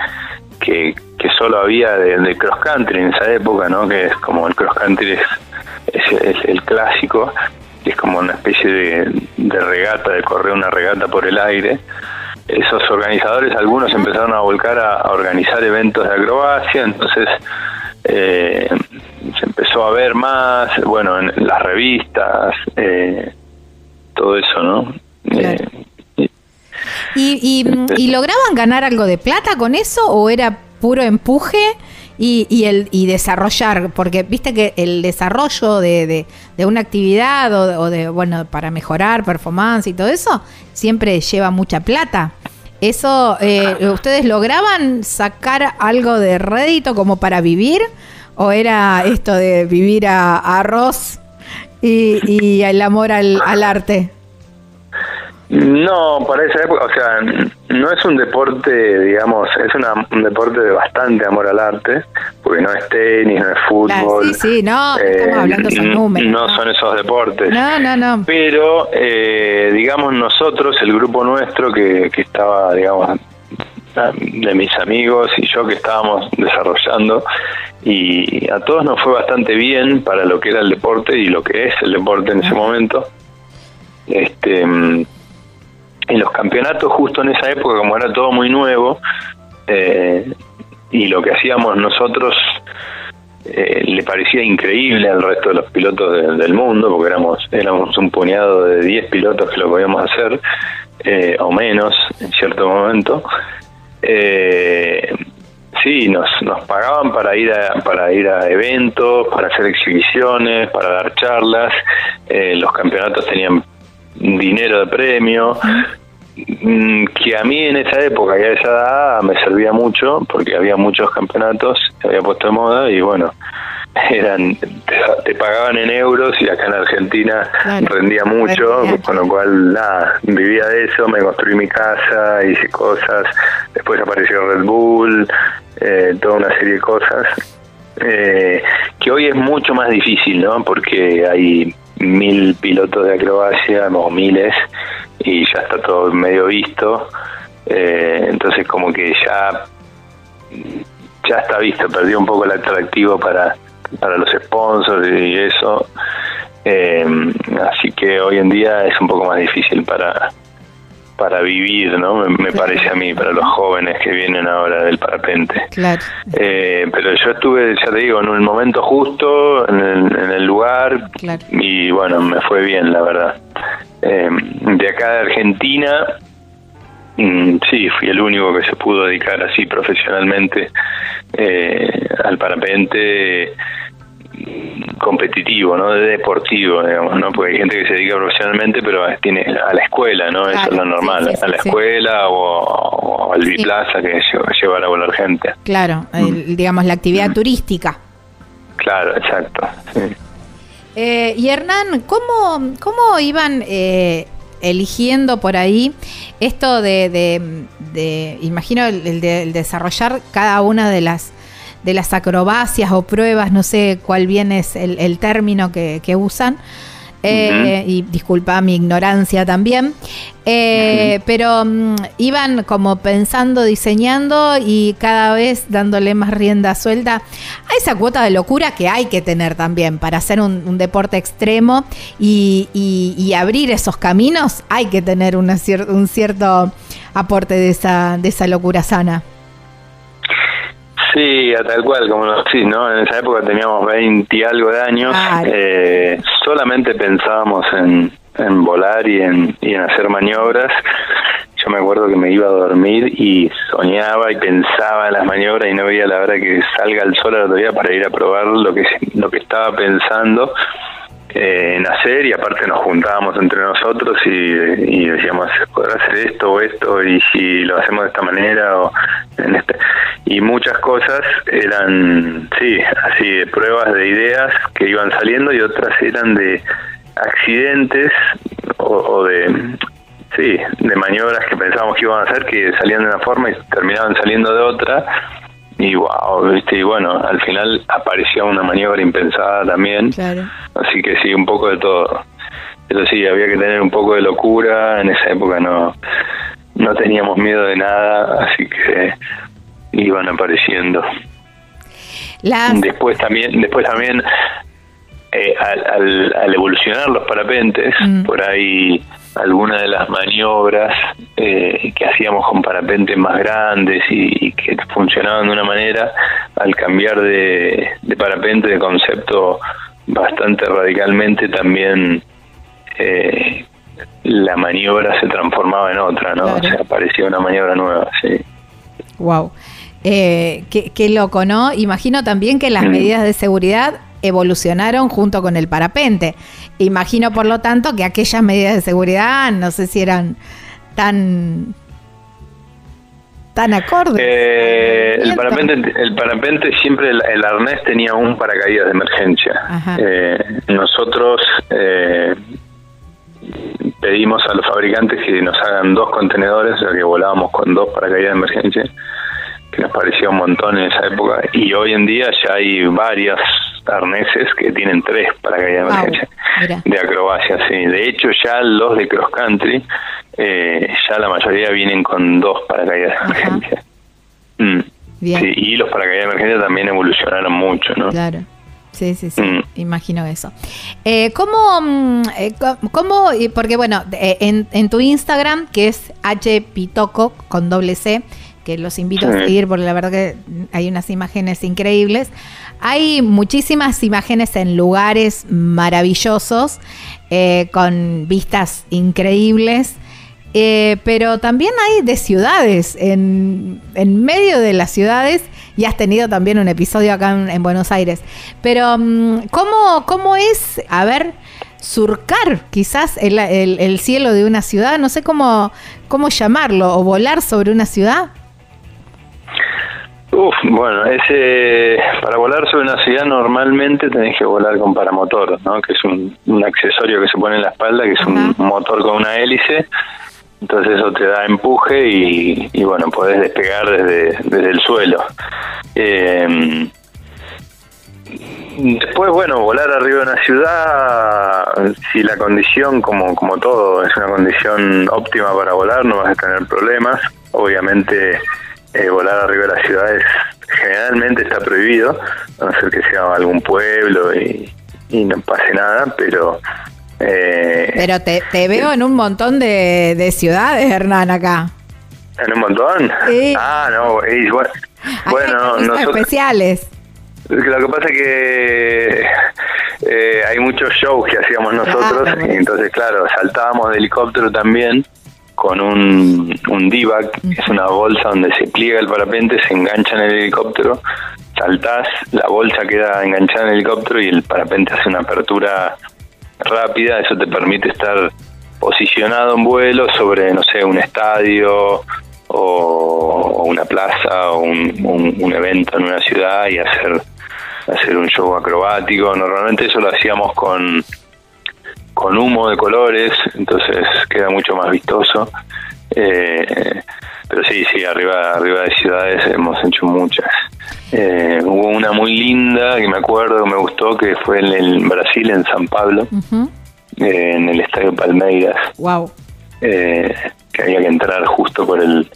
[0.60, 3.88] que, que solo había de, cross country en esa época, ¿no?
[3.88, 7.34] Que es como el cross country es, es el clásico,
[7.84, 11.80] que es como una especie de, de regata, de correr una regata por el aire.
[12.48, 17.28] Esos organizadores, algunos empezaron a volcar a, a organizar eventos de acrobacia, entonces
[18.04, 18.70] eh,
[19.40, 23.34] se empezó a ver más, bueno, en las revistas, eh,
[24.16, 24.94] todo eso, ¿no?
[25.30, 25.66] Claro.
[26.18, 26.30] Eh,
[27.16, 31.78] ¿Y, y, mm, y lograban ganar algo de plata con eso o era puro empuje
[32.18, 33.92] y, y el, y desarrollar?
[33.92, 36.26] Porque viste que el desarrollo de,
[36.58, 40.42] una actividad o de, o de, bueno, para mejorar performance y todo eso,
[40.74, 42.34] siempre lleva mucha plata.
[42.82, 47.82] ¿Eso, eh, ustedes lograban sacar algo de rédito como para vivir?
[48.36, 51.20] ¿O era esto de vivir a, arroz
[51.82, 54.12] y, el amor al arte?
[55.54, 57.22] No, para esa época, o sea,
[57.70, 62.04] no es un deporte, digamos, es una, un deporte de bastante amor al arte,
[62.42, 64.26] porque no es tenis, no es fútbol.
[64.26, 66.32] sí, sí, no, estamos hablando de esos números.
[66.32, 67.52] No, son esos deportes.
[67.52, 68.24] No, no, no.
[68.26, 73.20] Pero, eh, digamos, nosotros, el grupo nuestro que, que estaba, digamos,
[73.94, 77.24] de mis amigos y yo que estábamos desarrollando
[77.84, 81.44] y a todos nos fue bastante bien para lo que era el deporte y lo
[81.44, 83.06] que es el deporte en ese momento.
[84.08, 84.66] Este,
[86.08, 89.00] en los campeonatos justo en esa época, como era todo muy nuevo,
[89.68, 90.32] eh,
[90.92, 92.36] y lo que hacíamos nosotros
[93.46, 98.10] eh, le parecía increíble al resto de los pilotos del mundo, porque éramos, éramos un
[98.10, 100.40] puñado de 10 pilotos que lo podíamos hacer,
[101.04, 103.24] eh, o menos en cierto momento.
[104.02, 105.14] Eh,
[105.82, 110.90] sí, nos, nos pagaban para ir a, para ir a eventos, para hacer exhibiciones, para
[110.90, 111.74] dar charlas.
[112.28, 113.64] Eh, los campeonatos tenían
[114.16, 115.58] dinero de premio.
[116.36, 120.56] Mm, que a mí en esa época y a esa edad me servía mucho porque
[120.56, 123.32] había muchos campeonatos que había puesto de moda y bueno
[124.10, 124.56] eran
[125.26, 127.48] te, pagaban en euros y acá en Argentina
[127.82, 133.28] rendía mucho con lo cual nada vivía de eso me construí mi casa hice cosas
[133.76, 135.28] después apareció Red Bull
[135.82, 137.28] eh, toda una serie de cosas
[137.98, 138.64] eh,
[139.00, 144.54] que hoy es mucho más difícil no porque hay mil pilotos de acrobacia o miles
[145.20, 147.08] y ya está todo medio visto
[147.66, 149.66] eh, entonces como que ya
[151.30, 153.56] ya está visto perdió un poco el atractivo para
[154.00, 155.86] para los sponsors y eso.
[156.66, 157.06] Eh,
[157.70, 160.30] así que hoy en día es un poco más difícil para
[161.18, 162.26] para vivir, ¿no?
[162.28, 165.62] Me, parece a mí, para los jóvenes que vienen ahora del parapente.
[165.72, 166.02] Claro.
[166.34, 171.10] Eh, pero yo estuve, ya te digo, en un momento justo, en el, lugar,
[171.52, 173.36] y bueno, me fue bien, la verdad.
[174.02, 176.06] Eh, de acá de Argentina,
[177.18, 180.70] mm, sí, fui el único que se pudo dedicar así profesionalmente
[182.24, 183.54] al parapente
[185.00, 185.92] competitivo, ¿no?
[185.92, 187.32] De deportivo, digamos, ¿no?
[187.32, 190.50] Porque hay gente que se dedica profesionalmente, pero tiene a la escuela, ¿no?
[190.50, 194.20] Eso es lo normal, a la escuela o, al biplaza que
[194.62, 195.54] llevar a volar gente.
[195.64, 196.56] Claro, mm.
[196.56, 197.34] digamos la actividad mm.
[197.34, 197.98] turística.
[198.78, 199.68] Claro, exacto.
[200.96, 204.28] Eh, y Hernán, ¿cómo, cómo iban eh,
[204.62, 205.94] eligiendo por ahí
[206.40, 207.10] esto de,
[207.94, 211.34] de, imagino, el, de, el desarrollar cada una de las
[211.84, 216.58] de las acrobacias o pruebas, no sé cuál bien es el, término que, usan.
[217.26, 219.94] Eh, y disculpa mi ignorancia también,
[220.46, 227.78] eh, pero mm, iban como pensando, diseñando y cada vez dándole más rienda suelta a
[227.80, 231.86] esa cuota de locura que hay que tener también para hacer un, deporte extremo
[232.20, 236.74] y, abrir esos caminos, hay que tener un cierto
[237.14, 239.24] aporte de esa, de esa locura sana.
[241.14, 242.92] Sí, a tal cual, como lo decís, ¿no?
[242.92, 249.08] En esa época teníamos 20 y algo de años, eh, solamente pensábamos en, en volar
[249.08, 250.72] y en, y en hacer maniobras.
[251.58, 255.70] Yo me acuerdo que me iba a dormir y soñaba y pensaba en las maniobras
[255.72, 258.10] y no veía la hora que salga el sol al otro día para ir a
[258.10, 258.84] probar lo que,
[259.14, 260.52] lo que estaba pensando
[261.36, 266.62] eh, en hacer y aparte nos juntábamos entre nosotros y, decíamos, ¿podrá hacer esto o
[266.62, 267.04] esto?
[267.04, 268.92] Y si lo hacemos de esta manera o
[269.38, 269.76] en este...
[270.26, 271.22] Y muchas cosas
[271.52, 276.62] eran, sí, así, pruebas de ideas que iban saliendo y otras eran de
[277.16, 278.12] accidentes
[278.78, 279.78] o, de
[280.36, 283.56] sí, de maniobras que pensábamos que iban a hacer que salían de una forma y
[283.72, 285.06] terminaban saliendo de otra
[285.84, 286.78] y wow, ¿viste?
[286.78, 290.08] y bueno, al final apareció una maniobra impensada también,
[290.76, 292.22] así que sí, un poco de todo.
[292.88, 295.94] Pero sí, había que tener un poco de locura, en esa época no,
[296.76, 299.14] no teníamos miedo de nada, así que
[299.92, 301.04] iban apareciendo.
[302.76, 304.24] Después también, después también
[305.34, 308.24] eh, al, al, evolucionar los parapentes, mm.
[308.24, 309.02] por ahí
[309.36, 310.94] algunas de las maniobras
[311.36, 316.12] eh, que hacíamos con parapentes más grandes y, que funcionaban de una manera,
[316.56, 319.60] al cambiar de, parapente de concepto
[320.08, 322.24] bastante radicalmente, también
[322.98, 323.66] eh,
[324.24, 326.46] la maniobra se transformaba en otra, ¿no?
[326.56, 328.40] O sea, aparecía una maniobra nueva, sí.
[329.18, 329.52] Wow.
[330.04, 331.74] Eh, qué, loco, ¿no?
[331.74, 332.90] Imagino también que las mm.
[332.90, 333.94] medidas de seguridad
[334.24, 336.36] evolucionaron junto con el parapente.
[336.80, 340.36] Imagino, por lo tanto, que aquellas medidas de seguridad no sé si eran
[340.96, 341.76] tan
[343.54, 344.18] tan acordes.
[344.20, 349.62] Eh, el, parapente, el parapente siempre, el, arnés tenía un paracaídas de emergencia.
[350.00, 352.34] Eh, nosotros, eh,
[354.02, 357.90] pedimos a los fabricantes que nos hagan dos contenedores, o sea que volábamos con dos
[357.90, 358.84] para caída de emergencia,
[359.76, 361.42] que nos parecía un montón en esa época.
[361.54, 363.40] Y hoy en día ya hay varios
[363.86, 366.30] arneses que tienen tres para caída de emergencia
[366.86, 367.76] de acrobacia, sí.
[367.86, 369.84] De hecho, ya los de cross country,
[370.38, 373.84] eh, ya la mayoría vienen con dos paracaídas de emergencia.
[374.58, 374.80] Mm.
[375.20, 375.40] Bien.
[375.40, 378.10] Sí, y los paracaídas de emergencia también evolucionaron mucho, ¿no?
[378.10, 378.40] Claro.
[378.92, 379.42] Sí, sí, sí.
[379.42, 379.64] Mm.
[379.76, 380.52] Imagino eso.
[381.04, 382.54] Eh, ¿Cómo, mm, eh,
[382.92, 388.22] cómo, y porque bueno, eh, en, en tu Instagram, que es hpitoco con doble C,
[388.64, 390.36] que los invito a seguir porque la verdad que
[390.72, 392.30] hay unas imágenes increíbles.
[392.80, 396.80] Hay muchísimas imágenes en lugares maravillosos,
[397.30, 399.96] eh, con vistas increíbles.
[400.56, 405.42] Eh, pero también hay de ciudades, en, en medio de las ciudades,
[405.76, 408.20] y has tenido también un episodio acá en, en Buenos Aires.
[408.62, 411.34] Pero, mm, ¿cómo, ¿cómo es, a ver,
[411.82, 415.00] surcar quizás el, el- el cielo de una ciudad?
[415.00, 415.72] No sé cómo,
[416.08, 418.30] cómo llamarlo, o volar sobre una ciudad.
[420.34, 425.80] Uf, bueno, ese para volar sobre una ciudad normalmente tenés que volar con paramotor, ¿no?
[425.82, 428.54] Que es un, un accesorio que se pone en la espalda, que es un Ajá.
[428.58, 429.88] motor con una hélice.
[430.60, 435.24] Entonces eso te da empuje y, y, bueno, podés despegar desde, desde el suelo.
[435.94, 436.90] Eh,
[438.78, 441.66] después, bueno, volar arriba de una ciudad,
[442.12, 446.42] si la condición, como, como todo, es una condición óptima para volar, no vas a
[446.42, 447.20] tener problemas.
[447.52, 448.40] Obviamente,
[448.94, 450.24] eh, volar arriba de las ciudades
[450.82, 452.20] generalmente está prohibido,
[452.60, 454.74] a no ser que sea algún pueblo y,
[455.10, 456.60] y no pase nada, pero...
[457.20, 461.70] eh, Pero te, te veo en un montón de, de ciudades, Hernán, acá.
[462.46, 463.12] ¿En un montón?
[463.28, 463.54] Sí.
[463.58, 464.70] Ah, no, y bueno,
[465.30, 466.18] bueno nosotros...
[466.18, 466.88] especiales.
[467.50, 469.26] Lo que pasa es que
[470.08, 475.06] eh, hay muchos shows que hacíamos nosotros, y entonces, claro, saltábamos de helicóptero también
[475.56, 480.16] con un, un D-bag, que es una bolsa donde se pliega el parapente, se engancha
[480.16, 481.00] en el helicóptero,
[481.58, 485.96] saltás, la bolsa queda enganchada en el helicóptero y el parapente hace una apertura
[486.60, 488.32] rápida, eso te permite estar
[488.80, 492.02] posicionado en vuelo sobre, no sé, un estadio
[492.48, 497.22] o, o una plaza o un, un- un evento en una ciudad y hacer
[497.88, 499.36] hacer un show acrobático.
[499.36, 501.04] Normalmente eso lo hacíamos con
[502.14, 505.50] con humo de colores, entonces queda mucho más vistoso.
[506.16, 507.02] Eh,
[507.50, 510.50] pero sí, sí, arriba arriba de ciudades hemos hecho muchas.
[511.12, 515.06] Eh, hubo una muy linda que me acuerdo que me gustó que fue en, el
[515.08, 516.28] Brasil, en San Pablo,
[517.18, 519.32] eh, en el Estadio Palmeiras Wow.
[519.80, 522.30] que había que entrar justo por el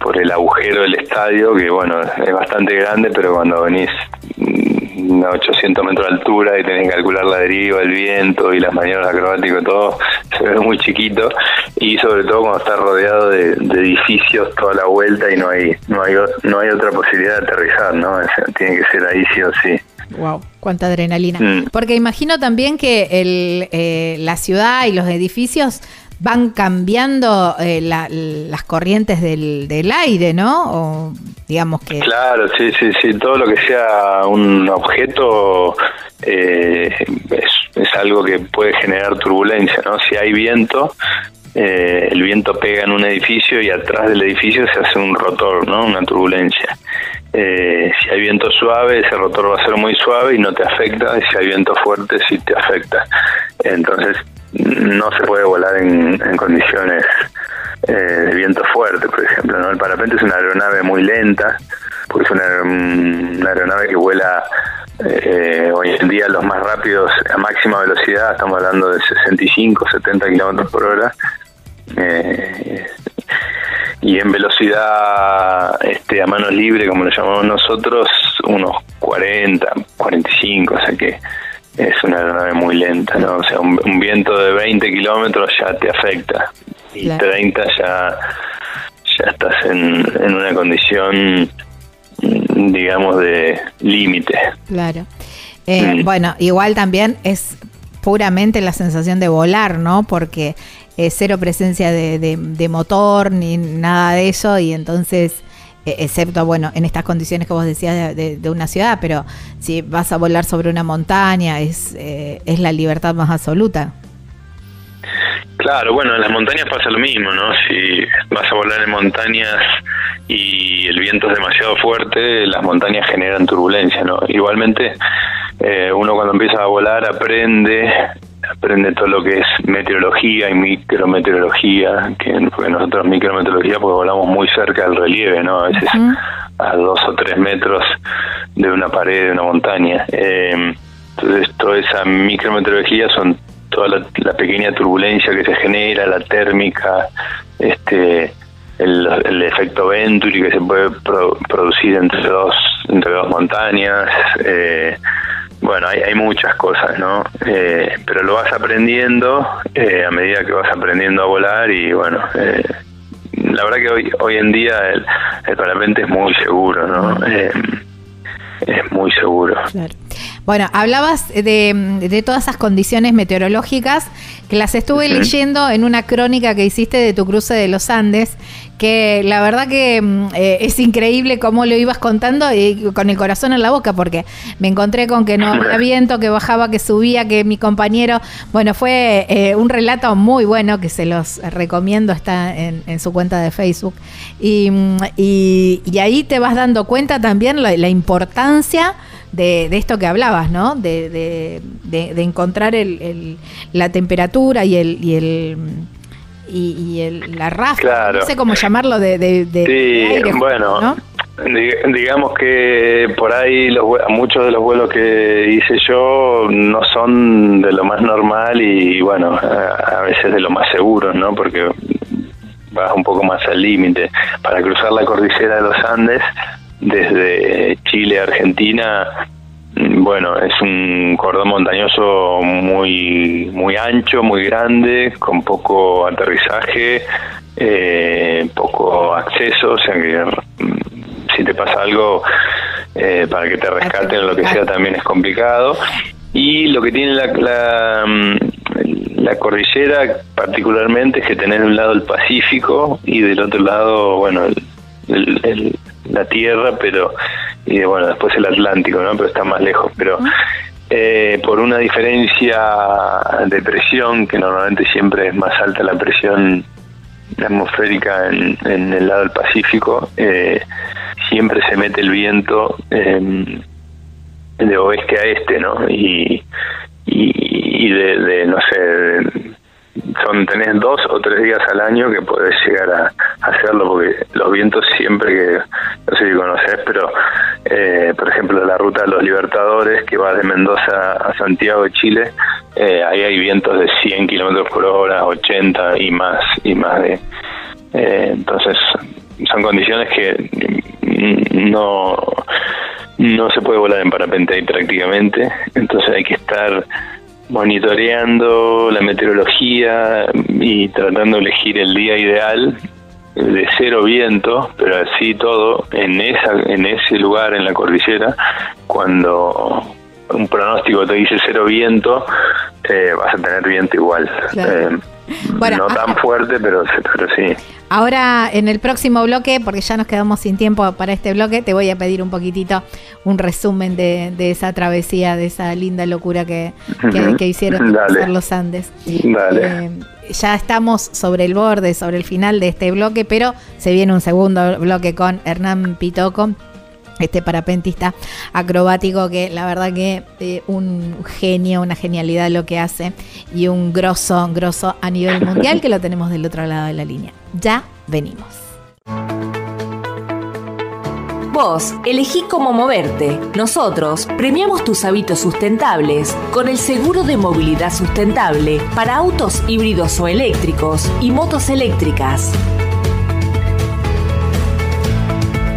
[0.00, 3.90] por el agujero del estadio, que bueno, es bastante grande, pero cuando venís
[4.36, 4.77] mm,
[5.24, 8.72] a 800 metros de altura y tenés que calcular la deriva, el viento y las
[8.72, 9.98] maniobras acrobáticas, todo
[10.36, 11.28] se ve muy chiquito
[11.76, 15.76] y sobre todo cuando estás rodeado de, de edificios toda la vuelta y no hay
[15.88, 18.12] no hay no hay otra posibilidad de aterrizar, ¿no?
[18.12, 19.80] O sea, tiene que ser ahí sí o sí.
[20.16, 21.38] Wow, cuánta adrenalina.
[21.38, 21.64] Mm.
[21.70, 25.82] Porque imagino también que el, eh, la ciudad y los edificios
[26.20, 30.64] van cambiando eh, la- las corrientes del, del aire, ¿no?
[30.72, 31.12] O
[31.46, 32.00] digamos que...
[32.00, 33.18] Claro, sí, sí, sí.
[33.18, 35.76] Todo lo que sea un objeto
[36.22, 36.94] eh,
[37.30, 39.98] es, algo que puede generar turbulencia, ¿no?
[40.00, 40.94] Si hay viento,
[41.54, 45.66] eh, el viento pega en un edificio y atrás del edificio se hace un rotor,
[45.66, 45.84] ¿no?
[45.84, 46.76] Una turbulencia.
[47.32, 50.64] Eh, si hay viento suave, ese rotor va a ser muy suave y no te
[50.64, 51.16] afecta.
[51.18, 53.04] Y si hay viento fuerte, sí te afecta.
[53.64, 54.16] Entonces,
[54.52, 57.04] no se puede volar en, condiciones
[57.86, 59.58] eh, de viento fuerte, por ejemplo.
[59.58, 59.70] ¿no?
[59.70, 61.56] El parapente es una aeronave muy lenta,
[62.08, 64.42] porque es una, una aeronave que vuela
[65.04, 70.28] eh, hoy en día los más rápidos a máxima velocidad, estamos hablando de 65, 70
[70.28, 71.14] kilómetros por hora.
[71.96, 72.86] Eh,
[74.00, 78.08] y en velocidad este, a manos libres, como lo llamamos nosotros,
[78.44, 81.20] unos 40, 45, o sea que
[81.78, 83.36] es una aeronave muy lenta, ¿no?
[83.38, 86.50] O sea, un, un viento de 20 kilómetros ya te afecta
[86.94, 87.28] y Claro.
[87.30, 88.18] 30 ya,
[89.18, 91.48] ya estás en, en una condición,
[92.22, 94.38] mm, digamos, de límite.
[94.66, 95.06] Claro.
[95.66, 96.04] Eh, Mm.
[96.04, 97.56] Bueno, igual también es
[98.02, 100.02] puramente la sensación de volar, ¿no?
[100.02, 100.54] Porque
[100.96, 105.42] eh, cero presencia de, de- de motor ni nada de eso y entonces,
[105.98, 109.24] excepto, bueno, en estas condiciones que vos decías de, de- de una ciudad, pero
[109.60, 113.92] si vas a volar sobre una montaña es, eh, es la libertad más absoluta.
[115.56, 117.50] Claro, bueno, en las montañas pasa lo mismo, ¿no?
[117.68, 119.56] Si vas a volar en montañas
[120.28, 124.20] y el viento es demasiado fuerte, las montañas generan turbulencia, ¿no?
[124.28, 124.92] Igualmente,
[125.60, 127.90] eh, uno cuando empieza a volar aprende
[128.50, 134.88] aprende todo lo que es meteorología y micrometeorología, que nosotros micrometeorología porque volamos muy cerca
[134.88, 135.60] del relieve, ¿no?
[135.60, 135.90] A veces
[136.58, 137.84] a dos o tres metros
[138.54, 140.04] de una pared de una montaña.
[140.12, 140.74] Eh,
[141.16, 143.36] entonces, toda esa micrometeorología son
[143.70, 147.08] toda la, pequeña turbulencia que se genera, la térmica,
[147.58, 148.32] este
[148.78, 150.90] el, efecto Venturi que se puede
[151.48, 152.54] producir entre dos
[152.88, 154.08] entre dos montañas
[154.44, 154.96] eh,
[155.60, 160.52] bueno hay, hay muchas cosas no eh, pero lo vas aprendiendo eh, a medida que
[160.52, 162.20] vas aprendiendo a volar y bueno
[163.32, 165.04] la verdad que hoy hoy en día el,
[165.46, 167.18] el parapente es muy seguro no
[168.66, 169.54] es muy seguro.
[169.70, 169.94] Claro.
[170.44, 174.08] Bueno, hablabas de, todas esas condiciones meteorológicas
[174.48, 178.36] que las estuve leyendo en una crónica que hiciste de tu cruce de los Andes,
[178.78, 183.16] que la verdad que mm, eh, es increíble cómo lo ibas contando y con el
[183.16, 184.24] corazón en la boca, porque
[184.58, 188.20] me encontré con que no había viento, que bajaba, que subía, que mi compañero,
[188.52, 193.40] bueno, fue eh, un relato muy bueno que se los recomiendo, está en, su cuenta
[193.40, 193.94] de Facebook.
[194.40, 198.94] Mm, y, y, ahí te vas dando cuenta también la, la importancia
[199.32, 200.74] de, esto que hablabas, ¿no?
[200.74, 203.36] De, de, encontrar el,
[203.72, 204.28] la temperatura
[204.64, 205.58] y el, y el
[206.50, 210.96] y, el, la rafa, no sé cómo llamarlo, de, sí, bueno,
[211.92, 217.72] digamos que por ahí los, muchos de los vuelos que hice yo no son de
[217.72, 221.34] lo más normal y bueno, a, a veces de lo más seguros, ¿no?
[221.34, 221.68] Porque
[222.72, 224.10] vas un poco más al límite.
[224.42, 226.22] Para cruzar la cordillera de los Andes
[226.80, 229.06] desde Chile a Argentina,
[229.98, 237.02] bueno, es un cordón montañoso muy, muy ancho, muy grande, con poco aterrizaje,
[237.56, 240.24] eh, poco acceso, o sea que
[240.64, 240.78] mm,
[241.36, 242.22] si te pasa algo
[242.94, 245.76] eh, para que te rescaten o lo que sea también es complicado.
[246.32, 248.36] Y lo que tiene la, la, mm,
[249.16, 254.16] la cordillera particularmente es que tenés de un lado el Pacífico y del otro lado,
[254.16, 254.46] bueno,
[255.08, 255.78] el,
[256.10, 257.14] la Tierra, pero
[257.66, 259.12] y bueno, después el Atlántico, ¿no?
[259.12, 260.18] Pero está más lejos, pero
[260.90, 262.60] eh, por una diferencia
[263.46, 266.64] de presión, que normalmente siempre es más alta la presión
[267.36, 270.62] atmosférica en, el lado del Pacífico, eh,
[271.28, 272.76] siempre se mete el viento
[274.58, 275.88] de oeste a este, ¿no?
[275.88, 276.42] Y,
[277.06, 279.54] y, de, de, no sé,
[280.24, 284.52] son tenés dos o tres días al año que podés llegar a, hacerlo porque los
[284.52, 285.58] vientos siempre que
[286.10, 287.10] no sé si conoces pero
[287.64, 291.92] eh, por ejemplo la ruta de los Libertadores que va de Mendoza a Santiago de
[291.92, 292.30] Chile
[292.76, 297.18] eh, ahí hay vientos de 100 kilómetros por hora 80 y más y más de
[297.94, 298.76] eh, entonces
[299.50, 300.50] son condiciones que
[301.52, 302.16] no
[303.18, 306.84] no se puede volar en parapente ahí prácticamente entonces hay que estar
[307.48, 312.76] monitoreando la meteorología y tratando de elegir el día ideal
[313.34, 318.34] de cero viento, pero así todo en esa en ese lugar en la cordillera
[318.86, 319.82] cuando
[320.30, 322.24] un pronóstico te dice cero viento,
[322.88, 324.30] eh, vas a tener viento igual.
[324.56, 324.98] Eh,
[325.78, 326.84] no tan fuerte, pero,
[327.14, 327.56] pero sí.
[327.90, 331.72] Ahora, en el próximo bloque, porque ya nos quedamos sin tiempo para este bloque, te
[331.72, 332.82] voy a pedir un poquitito
[333.24, 336.72] un resumen de, esa travesía, de esa linda locura que,
[337.38, 337.96] que, hicieron
[338.28, 338.92] los Andes.
[339.06, 339.90] Eh,
[340.30, 344.20] ya estamos sobre el borde, sobre el final de este bloque, pero se viene un
[344.20, 346.50] segundo bloque con Hernán Pitoco
[347.18, 348.14] este parapentista
[348.52, 353.12] acrobático que la verdad que eh, un genio, una genialidad lo que hace
[353.54, 357.04] y un grosso, grosso a nivel mundial que lo tenemos del otro lado de la
[357.04, 357.32] línea.
[357.60, 358.46] Ya venimos.
[361.52, 363.36] Vos elegí cómo moverte.
[363.56, 370.28] Nosotros premiamos tus hábitos sustentables con el seguro de movilidad sustentable para autos híbridos o
[370.28, 372.52] eléctricos y motos eléctricas.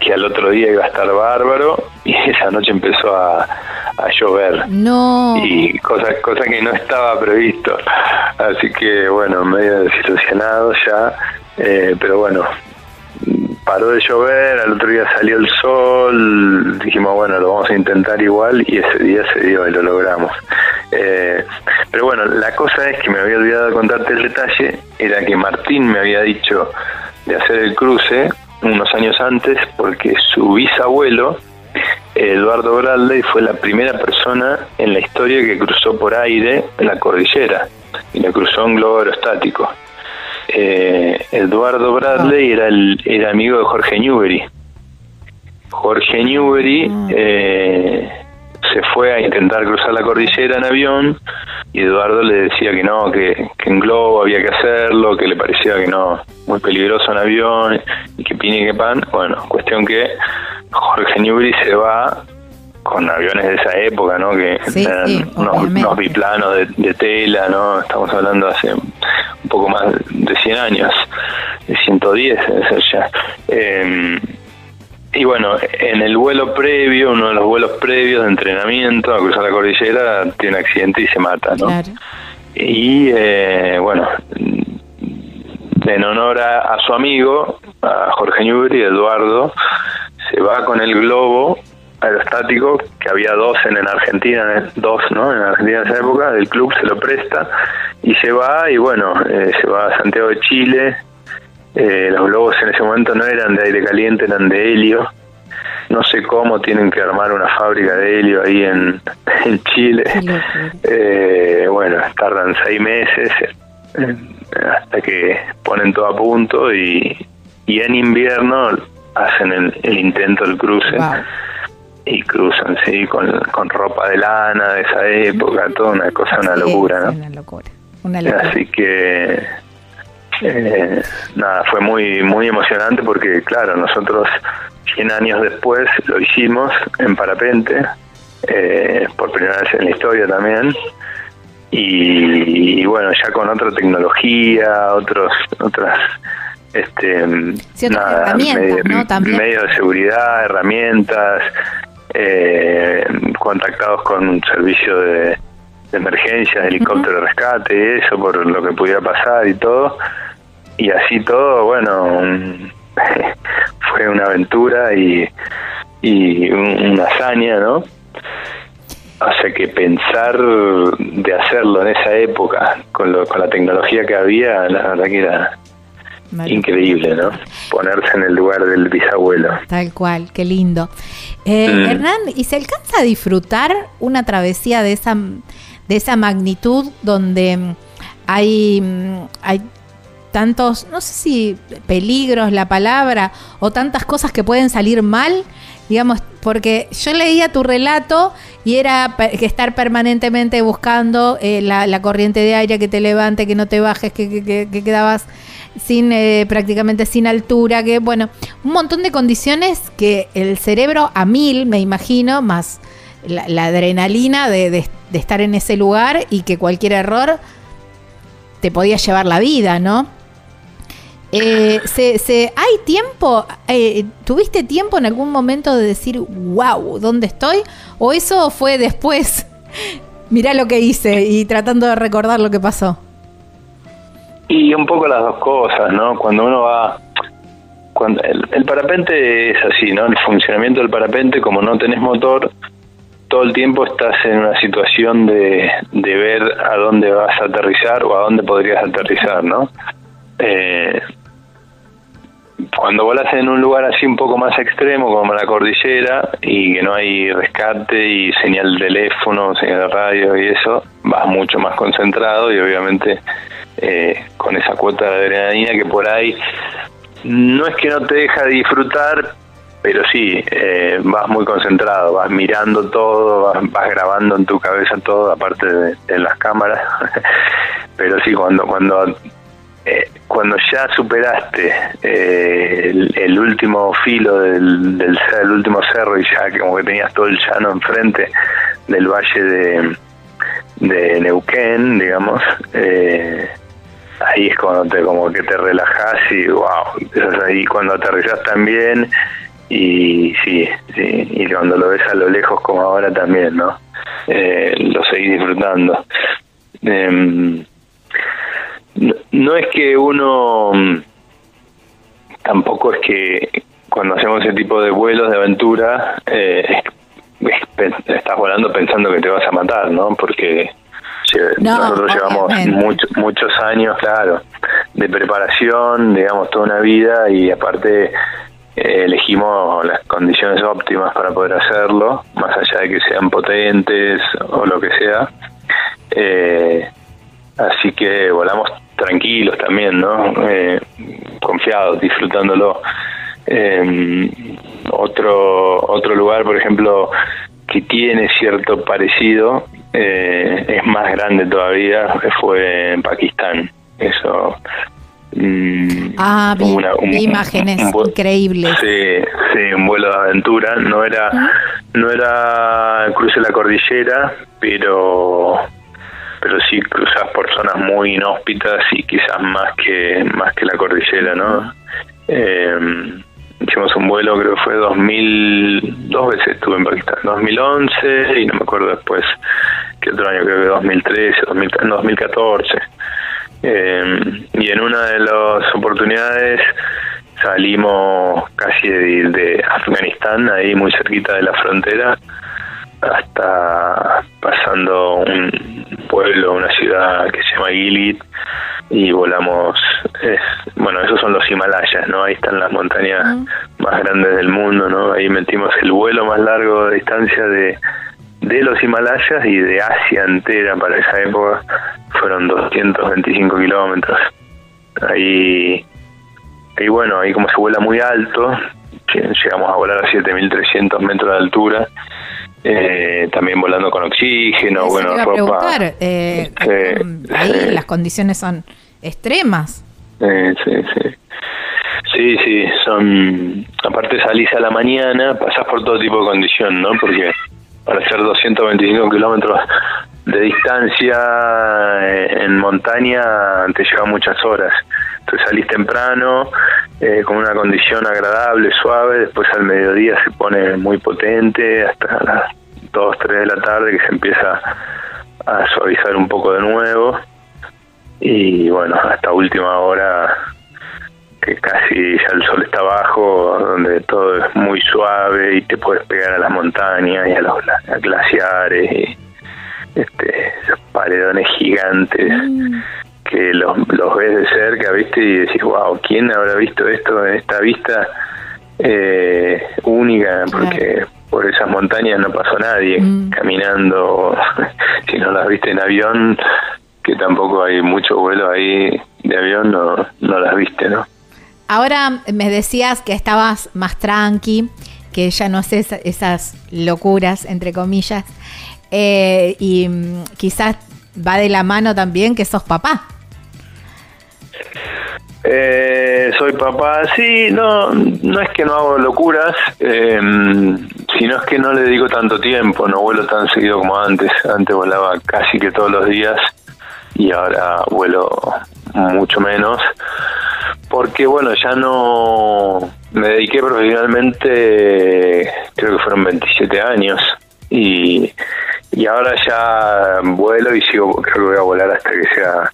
[0.00, 4.68] que al otro día iba a estar bárbaro y esa noche empezó a, a llover.
[4.68, 5.36] No.
[5.44, 7.76] Y cosa, cosa que no estaba previsto.
[8.38, 11.18] Así que bueno, medio desilusionado ya.
[11.58, 12.44] Eh, pero bueno,
[13.66, 18.22] paró de llover, al otro día salió el sol, dijimos, bueno, lo vamos a intentar
[18.22, 20.30] igual y ese día se dio y lo logramos.
[20.92, 21.44] Eh,
[21.90, 25.90] pero bueno, la cosa es que me había olvidado contarte el detalle, era que Martín
[25.90, 26.70] me había dicho
[27.26, 28.30] de hacer el cruce
[28.62, 31.36] unos años antes porque su bisabuelo,
[32.14, 37.66] Eduardo Bradley, fue la primera persona en la historia que cruzó por aire la cordillera
[38.14, 39.68] y la cruzó en globo aerostático
[40.48, 44.42] eh, Eduardo Bradley era el era amigo de Jorge Newbery.
[45.70, 47.08] Jorge Newbery Ah.
[47.10, 48.08] eh,
[48.72, 51.18] se fue a intentar cruzar la cordillera en avión
[51.72, 55.36] y Eduardo le decía que no, que, que en globo había que hacerlo, que le
[55.36, 57.80] parecía que no, muy peligroso en avión
[58.16, 59.02] y que pini que pan.
[59.12, 60.08] Bueno, cuestión que
[60.70, 62.24] Jorge Newbery se va
[62.88, 64.30] con aviones de esa época, ¿no?
[64.30, 67.80] Que Sí, eran sí, unos, biplanos de, de tela, ¿no?
[67.80, 70.92] Estamos hablando hace un poco más de 100 años,
[71.66, 73.10] de 110 debe ser ya.
[73.48, 74.18] Eh,
[75.14, 79.42] y bueno, en el vuelo previo, uno de los vuelos previos de entrenamiento a cruzar
[79.42, 81.66] la cordillera, tiene un accidente y se mata, ¿no?
[81.66, 81.88] Claro.
[82.54, 84.06] Y eh, bueno,
[85.86, 89.52] en honor a, a su amigo, a Jorge Newbery, Eduardo,
[90.30, 91.58] se va con el globo
[92.06, 95.32] aerostático, que había dos en, en Argentina, dos, ¿no?
[95.32, 97.48] En Argentina en esa época, el club se lo presta
[98.02, 100.96] y se va, y bueno, eh, se va a Santiago de Chile.
[101.74, 105.08] Eh, los globos en ese momento no eran de aire caliente, eran de helio.
[105.88, 109.00] No sé cómo tienen que armar una fábrica de helio ahí en,
[109.44, 110.04] en Chile.
[110.82, 113.30] Eh, bueno, tardan seis meses
[113.98, 114.16] eh,
[114.80, 117.16] hasta que ponen todo a punto y,
[117.66, 118.70] y en invierno
[119.14, 121.14] hacen el, el intento del cruce Wow.
[122.06, 126.56] Y cruzan, sí, con, con ropa de lana de esa época, toda una cosa, una
[126.56, 127.10] locura, ¿no?
[127.12, 127.70] Una locura.
[128.04, 128.48] Una locura.
[128.48, 129.44] Así que
[130.42, 131.02] eh,
[131.34, 134.28] nada, fue muy muy emocionante porque claro, nosotros
[134.94, 137.84] 100 años después lo hicimos en parapente,
[138.46, 140.72] eh, por primera vez en la historia también.
[141.72, 145.98] Y, y bueno, ya con otra tecnología, otros otras
[146.72, 147.26] este
[147.74, 149.06] Sí, herramientas, ¿no?
[149.06, 149.38] También.
[149.38, 151.42] medios de seguridad, herramientas,
[152.14, 153.04] eh,
[153.38, 155.36] contactados con un servicio de,
[155.92, 159.96] de emergencia, de helicóptero de rescate y eso, por lo que pudiera pasar y todo.
[160.78, 162.72] Y así todo, bueno, un-
[163.92, 165.28] fue una aventura y,
[166.02, 167.76] y un- una hazaña, ¿no?
[169.18, 174.14] O sea que pensar de hacerlo en esa época, con, lo, con la tecnología que
[174.14, 175.58] había, la verdad que era
[176.52, 177.30] increíble, ¿no?
[177.76, 179.50] Ponerse en el lugar del bisabuelo.
[179.68, 180.88] Tal cual, qué lindo.
[181.44, 181.90] Eh, Mm.
[181.90, 187.74] Hernán, ¿y se alcanza a disfrutar una travesía de esa, de esa magnitud donde mm,
[188.26, 189.60] hay, mm, hay
[190.32, 195.44] tantos, no sé si peligros la palabra, o tantas cosas que pueden salir mal?
[195.88, 198.32] Digamos, porque yo leía tu relato
[198.64, 203.46] y era que estar permanentemente buscando eh, la, la corriente de aire que te levante,
[203.46, 205.26] que no te bajes, que, que- que- que quedabas
[205.84, 208.28] sin eh, prácticamente sin altura, que bueno,
[208.64, 212.80] un montón de condiciones que el cerebro a mil, me imagino, más
[213.26, 217.38] la, adrenalina de, de- de estar en ese lugar y que cualquier error
[218.60, 220.06] te podía llevar la vida, ¿no?
[221.32, 223.44] Eh, se, se- ¿Hay tiempo?
[223.68, 227.58] eh, ¿Tuviste tiempo en algún momento de decir, wow, ¿dónde estoy?
[227.98, 229.46] ¿O eso fue después?
[230.30, 232.98] Mirá lo que hice y tratando de recordar lo que pasó.
[234.48, 236.16] Y un poco las dos cosas, ¿no?
[236.16, 236.98] Cuando uno va...
[237.92, 240.06] Cuando el, el parapente es así, ¿no?
[240.06, 242.50] El funcionamiento del parapente, como no tenés motor,
[243.28, 248.04] todo el tiempo estás en una situación de, de ver a dónde vas a aterrizar
[248.04, 249.68] o a dónde podrías aterrizar, ¿no?
[250.38, 251.00] Eh,
[252.76, 256.82] cuando volas en un lugar así un poco más extremo como la cordillera y que
[256.82, 261.76] no hay rescate y señal de teléfono, señal de radio y eso, vas mucho más
[261.76, 263.20] concentrado y obviamente
[263.76, 266.34] eh, con esa cuota de adrenalina que por ahí
[267.24, 269.34] no es que no te deja disfrutar,
[269.82, 274.96] pero sí, eh, vas muy concentrado, vas mirando todo, vas, vas grabando en tu cabeza
[275.04, 276.80] todo, aparte de, de las cámaras.
[277.96, 279.14] pero sí, cuando cuando
[279.86, 281.72] eh, cuando ya superaste
[282.02, 285.18] eh, el, último filo del, del,
[285.50, 288.28] último cerro y ya como que tenías todo el llano enfrente
[288.88, 289.96] del valle de,
[290.80, 292.42] de Neuquén, digamos,
[292.74, 293.48] eh,
[294.20, 299.08] ahí es cuando te como que te relajas y wow, empiezas ahí cuando aterrizas también
[299.68, 303.78] y sí, sí, y cuando lo ves a lo lejos como ahora también, ¿no?
[304.26, 306.04] eh, lo seguís disfrutando.
[308.96, 310.72] No, no es que uno
[312.42, 316.82] tampoco es que cuando hacemos ese tipo de vuelos de aventura eh,
[318.06, 320.14] estás volando pensando que te vas a matar, ¿no?
[320.14, 320.70] Porque
[321.58, 324.40] nosotros llevamos muchos muchos años, claro,
[324.94, 328.12] de preparación, digamos, toda una vida y aparte
[328.76, 334.64] eh, elegimos las condiciones óptimas para poder hacerlo, más allá de que sean potentes o
[334.66, 335.28] lo que sea.
[336.10, 336.88] Eh,
[337.56, 340.48] así que volamos tranquilos también, ¿no?
[340.48, 340.80] Eh,
[341.40, 342.80] confiados, disfrutándolo.
[343.46, 344.30] Eh,
[344.90, 347.10] otro otro lugar, por ejemplo,
[347.68, 353.70] que tiene cierto parecido, eh, es más grande todavía, fue en Pakistán.
[353.98, 354.56] Eso.
[355.34, 358.74] Mm, ah, vi, imágenes increíbles.
[358.80, 360.76] Sí, sí, un vuelo de aventura.
[360.76, 361.30] No era,
[361.94, 365.58] no era cruce la cordillera, pero
[366.46, 371.34] pero sí cruzas por zonas muy inhóspitas y quizás más que más que la cordillera,
[371.34, 371.72] ¿no?
[372.28, 372.78] Eh,
[373.58, 378.54] hicimos un vuelo, creo que fue 2000, dos veces estuve en Pakistán, 2011 y no
[378.54, 379.24] me acuerdo después
[380.00, 382.78] qué otro año, creo que 2013, 2014.
[383.64, 384.20] Eh,
[384.52, 386.60] y en una de las oportunidades
[387.42, 392.16] salimos casi de, de Afganistán, ahí muy cerquita de la frontera,
[393.00, 395.50] hasta pasando un
[396.08, 398.22] pueblo, una ciudad que se llama Gilit
[398.90, 399.78] y volamos,
[400.76, 402.24] bueno, esos son los Himalayas, ¿no?
[402.24, 403.36] Ahí están las montañas
[403.78, 405.12] más grandes del mundo, ¿no?
[405.12, 407.78] Ahí metimos el vuelo más largo de distancia de,
[408.42, 411.62] de los Himalayas y de Asia entera para esa época
[412.20, 414.18] fueron 225 kilómetros.
[415.08, 415.84] Ahí,
[416.78, 418.56] ahí bueno, ahí como se vuela muy alto,
[419.14, 421.88] llegamos a volar a 7.300 metros de altura
[422.64, 425.76] eh, también volando con oxígeno, bueno, ropa.
[426.00, 426.50] Eh,
[427.34, 428.64] ahí las condiciones son
[429.02, 429.84] extremas.
[430.18, 431.16] sí, sí.
[432.14, 433.66] Sí, sí, son.
[433.84, 436.90] Aparte salís a la mañana, pasás por todo tipo de condición, ¿no?
[437.00, 437.30] Porque
[437.84, 439.60] para hacer 225 kilómetros
[440.24, 441.18] de distancia
[442.02, 443.22] eh, en montaña
[443.74, 444.72] te lleva muchas horas.
[445.26, 446.50] Entonces salís temprano,
[447.00, 452.52] eh, con una condición agradable, suave, después al mediodía se pone muy potente, hasta las
[452.92, 454.60] 2, 3 de la tarde que se empieza
[455.44, 457.18] a suavizar un poco de nuevo.
[458.20, 460.32] Y bueno, hasta última hora
[461.42, 466.06] que casi ya el sol está abajo, donde todo es muy suave y te puedes
[466.06, 467.64] pegar a las montañas y a los
[468.00, 469.18] glaciares y
[469.96, 470.52] este,
[470.92, 472.80] paredones gigantes mm.
[473.30, 475.20] Que los, los ves de cerca, ¿viste?
[475.20, 478.08] Y decís, wow, ¿quién habrá visto esto en esta vista
[478.78, 480.44] eh, única?
[480.50, 483.30] Porque por esas montañas no pasó nadie mm.
[483.30, 484.36] caminando,
[485.10, 486.38] si no las viste en avión,
[487.02, 488.90] que tampoco hay mucho vuelo ahí
[489.22, 491.06] de avión, no, no las viste, ¿no?
[491.68, 494.70] Ahora me decías que estabas más tranqui,
[495.12, 498.24] que ya no haces esas locuras, entre comillas,
[498.90, 500.76] eh, y mm, quizás
[501.26, 503.04] va de la mano también que sos papá.
[505.44, 510.18] Eh, soy papá, sí, no, no es que no hago locuras, eh,
[511.18, 514.30] sino es que no le dedico tanto tiempo, no vuelo tan seguido como antes.
[514.44, 516.36] Antes volaba casi que todos los días
[517.14, 518.28] y ahora vuelo
[518.94, 519.80] mucho menos
[520.88, 522.78] porque bueno, ya no
[523.12, 527.20] me dediqué profesionalmente, creo que fueron 27 años
[527.70, 528.32] y,
[528.92, 532.70] y ahora ya vuelo y sigo, creo que voy a volar hasta que sea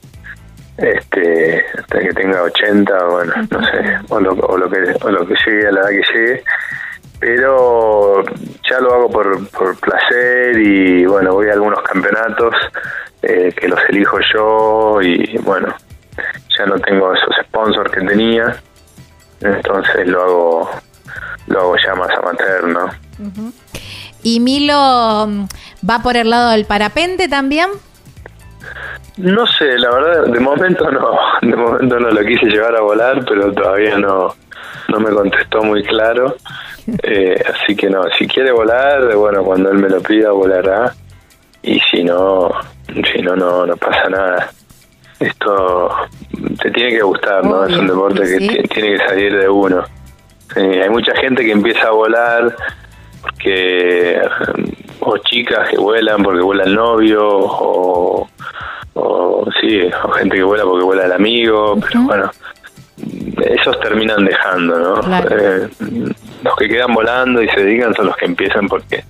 [0.78, 5.26] este hasta que tenga 80 bueno no sé o lo, o lo que o lo
[5.26, 6.44] que llegue a la edad que llegue.
[7.20, 8.24] Pero
[8.68, 12.54] ya lo hago por, por placer y bueno voy a algunos campeonatos
[13.22, 15.72] eh, que los elijo yo y bueno
[16.58, 18.54] ya no tengo esos sponsors que tenía,
[19.40, 20.70] entonces lo hago,
[21.46, 22.90] lo hago ya más amateur, ¿no?
[24.22, 25.46] ¿Y Milo mm,
[25.88, 27.68] va por el lado del parapente también?
[29.16, 31.10] No sé, la verdad, de momento no,
[31.42, 34.34] de momento no lo quise llevar a volar, pero todavía no,
[34.88, 36.36] no me contestó muy claro,
[37.02, 40.94] eh, así que no, si quiere volar, bueno, cuando él me lo pida volará,
[41.62, 42.50] y si no,
[43.12, 44.50] si no, no, no pasa nada
[45.22, 45.90] esto
[46.60, 47.64] te tiene que gustar, ¿no?
[47.64, 49.84] es un deporte que tiene que salir de uno.
[50.56, 52.54] hay mucha gente que empieza a volar
[53.22, 54.20] porque
[55.00, 58.28] o chicas que vuelan porque vuela el novio o,
[58.94, 62.30] o sí, o gente que vuela porque vuela el amigo, pero bueno,
[63.44, 65.18] esos terminan dejando, ¿no?
[65.30, 65.68] Eh,
[66.42, 69.04] los que quedan volando y se dedican son los que empiezan porque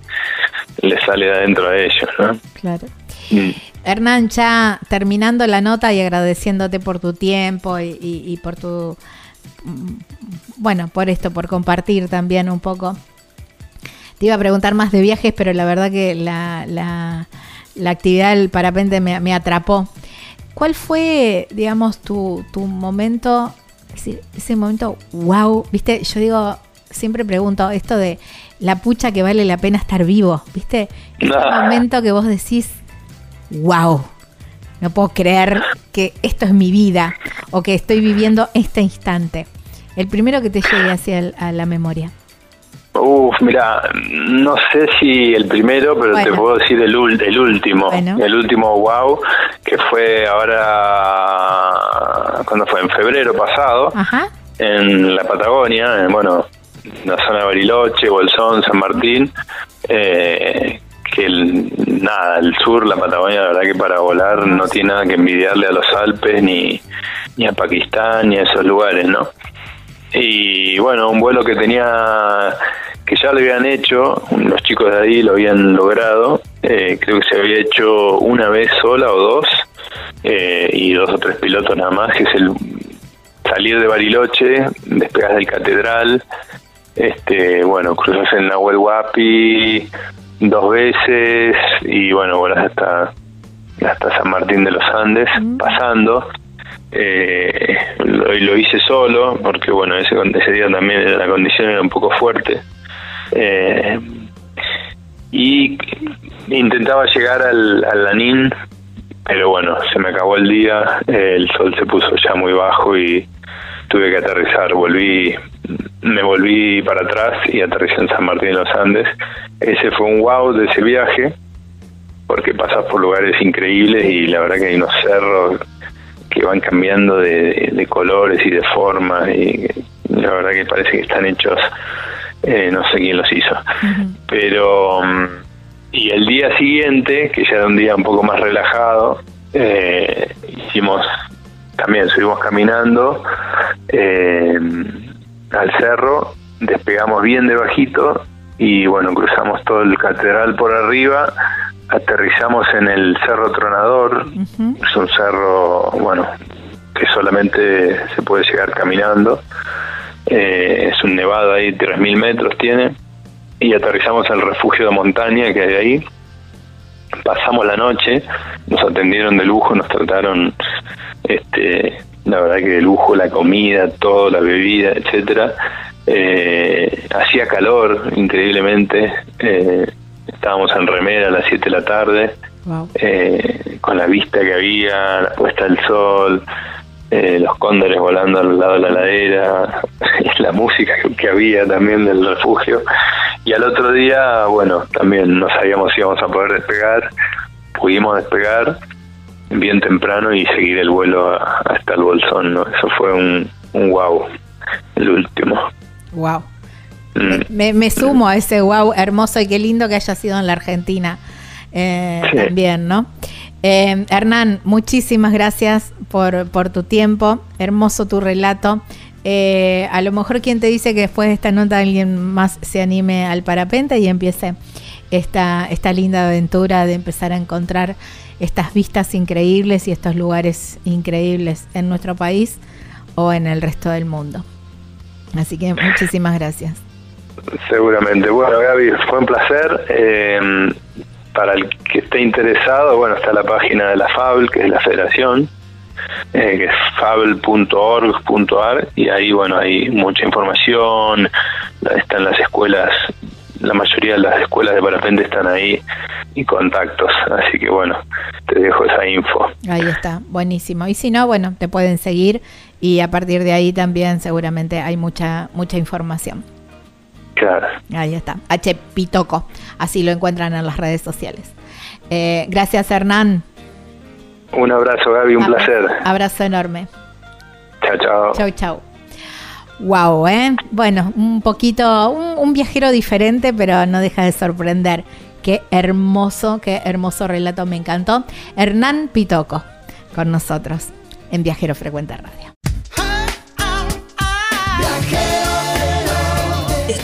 [0.81, 2.37] les sale de adentro a ellos, ¿no?
[2.59, 2.87] Claro.
[3.31, 3.49] Mm.
[3.85, 8.97] Hernán, ya terminando la nota y agradeciéndote por tu tiempo y, por tu,
[9.63, 9.93] mm,
[10.57, 12.95] bueno, por esto, por compartir también un poco.
[14.23, 17.27] Te iba a preguntar más de viajes, pero la verdad que la, la,
[17.91, 19.89] actividad del parapente me, me, atrapó.
[20.53, 23.53] ¿Cuál fue, digamos, tu, tu momento,
[23.93, 26.57] ese, ese momento, wow, viste, yo digo,
[26.89, 28.17] siempre pregunto esto de
[28.61, 30.87] la pucha que vale la pena estar vivo, ¿viste?
[31.19, 32.69] Ese momento que vos decís,
[33.49, 34.05] wow,
[34.79, 37.13] no puedo creer que esto es mi vida
[37.51, 39.47] o que estoy viviendo este instante.
[39.97, 42.13] El primero que te llegue hacia a la memoria.
[42.95, 47.91] Uf, mira, no sé si el primero, pero te puedo decir el, el último.
[47.91, 49.19] El último wow,
[49.65, 51.71] que fue ahora,
[52.45, 52.81] cuando fue?
[52.81, 53.91] En febrero pasado,
[54.59, 56.45] en la Patagonia, bueno,
[57.05, 59.33] la zona de Bariloche, Bolsón, San Martín,
[59.89, 60.79] eh,
[61.15, 65.03] que el, nada, el sur, la Patagonia, la verdad que para volar no tiene nada
[65.05, 66.79] que envidiarle a los Alpes ni,
[67.37, 69.29] ni a Pakistán ni a esos lugares, ¿no?
[70.13, 72.53] Y bueno, un vuelo que tenía,
[73.05, 77.27] que ya lo habían hecho, los chicos de ahí lo habían logrado, eh, creo que
[77.27, 79.45] se había hecho una vez sola o dos,
[80.23, 82.51] eh, y dos o tres pilotos nada más, que es el
[83.43, 86.23] salir de Bariloche, despegas del Catedral,
[86.95, 89.89] este, bueno, cruzas el Nahuel Huapi
[90.39, 93.13] dos veces y bueno, volas hasta,
[93.85, 96.27] hasta San Martín de los Andes, pasando.
[96.95, 102.09] Eh, lo, hice solo porque bueno, ese, ese día también la condición era un poco
[102.11, 102.59] fuerte.
[103.31, 103.99] Eh,
[105.31, 105.77] y
[106.49, 108.53] intentaba llegar al, al
[109.25, 113.25] pero bueno, se me acabó el día, el sol se puso ya muy bajo y
[113.87, 115.33] tuve que aterrizar, volví,
[116.01, 119.07] me volví para atrás y aterricé en San Martín de los Andes.
[119.61, 121.33] Ese fue un wow de ese viaje,
[122.27, 125.59] porque pasas por lugares increíbles y la verdad que hay unos cerros
[126.33, 129.67] que van cambiando de, colores y de formas y
[130.09, 131.59] la verdad que parece que están hechos,
[132.43, 133.55] eh, no sé quién los hizo.
[134.27, 135.27] Pero, mm,
[135.91, 139.19] y el día siguiente, que ya era un día un poco más relajado,
[139.53, 140.33] eh,
[140.67, 141.05] hicimos
[141.75, 143.23] también subimos caminando
[143.89, 144.59] eh,
[145.51, 148.23] al cerro, despegamos bien de bajito
[148.57, 151.33] y bueno, cruzamos todo el catedral por arriba,
[151.93, 156.25] aterrizamos en el Cerro Tronador, es un cerro, bueno,
[156.95, 159.39] que solamente se puede llegar caminando,
[160.25, 162.95] eh, es un nevado ahí, 3.000 metros tiene,
[163.59, 166.05] y aterrizamos al refugio de montaña que hay ahí,
[167.23, 168.23] pasamos la noche,
[168.67, 170.51] nos atendieron de lujo, nos trataron
[171.23, 175.53] este, la verdad que de lujo la comida, todo, la bebida, etcétera.
[176.07, 179.85] Eh, hacía calor increíblemente, eh,
[180.43, 182.35] estábamos en remera a las 7 de la tarde,
[182.95, 186.43] eh, con la vista que había, la puesta del sol,
[187.09, 189.81] los cóndores volando al lado de la ladera,
[190.39, 192.81] la música que había también del refugio.
[193.45, 197.09] Y al otro día, bueno, también no sabíamos si íbamos a poder despegar,
[197.79, 198.79] pudimos despegar
[199.49, 202.63] bien temprano y seguir el vuelo hasta el Bolsón, ¿no?
[202.63, 204.25] Eso fue un, un wow,
[204.95, 205.57] el último.
[206.11, 206.43] Wow.
[207.15, 207.73] Mm.
[207.75, 211.19] Me, sumo a ese wow hermoso y qué lindo que haya sido en la Argentina
[211.71, 213.05] eh, también, ¿no?
[213.61, 218.81] Eh, Hernán, muchísimas gracias por, por tu tiempo, hermoso tu relato.
[219.23, 222.81] Eh, a lo mejor quien te dice que después de esta nota alguien más se
[222.81, 224.55] anime al parapente y empiece
[225.11, 227.95] esta, esta linda aventura de empezar a encontrar
[228.41, 232.57] estas vistas increíbles y estos lugares increíbles en nuestro país
[233.15, 234.43] o en el resto del mundo.
[235.37, 236.73] Así que muchísimas gracias.
[237.69, 238.29] Seguramente.
[238.29, 239.85] Bueno, Gaby, fue un placer.
[239.89, 240.73] Em,
[241.33, 244.79] para el que esté interesado, bueno, está la página de la FABL, que es la
[244.79, 245.49] federación,
[246.33, 251.29] eh, que es fabl.org.ar, y ahí, bueno, hay mucha información,
[251.81, 252.91] están las escuelas
[253.63, 255.81] la mayoría de las escuelas de parapente están ahí
[256.35, 257.11] y contactos.
[257.31, 257.97] Así que bueno,
[258.47, 259.47] te dejo esa info.
[259.69, 260.87] Ahí está, buenísimo.
[260.87, 262.41] Y si no, bueno, te pueden seguir
[262.81, 266.43] y a partir de ahí también seguramente hay mucha, mucha información.
[267.35, 267.67] Claro.
[267.95, 269.47] Ahí está, H Pitoco,
[269.77, 271.51] así lo encuentran en las redes sociales.
[272.09, 273.43] Eh, gracias Hernán.
[274.51, 275.85] Un abrazo Gaby, un placer.
[276.03, 276.87] Abrazo enorme.
[277.81, 278.31] Chao, chao.
[278.33, 278.81] Chao, chao.
[279.79, 280.55] Wow, ¿eh?
[280.71, 285.03] Bueno, un poquito, un, viajero diferente, pero no deja de sorprender.
[285.41, 288.23] Qué hermoso, qué hermoso relato, me encantó.
[288.55, 289.63] Hernán Pitoco,
[290.15, 290.89] con nosotros,
[291.31, 292.53] en Viajero Frecuente Radio.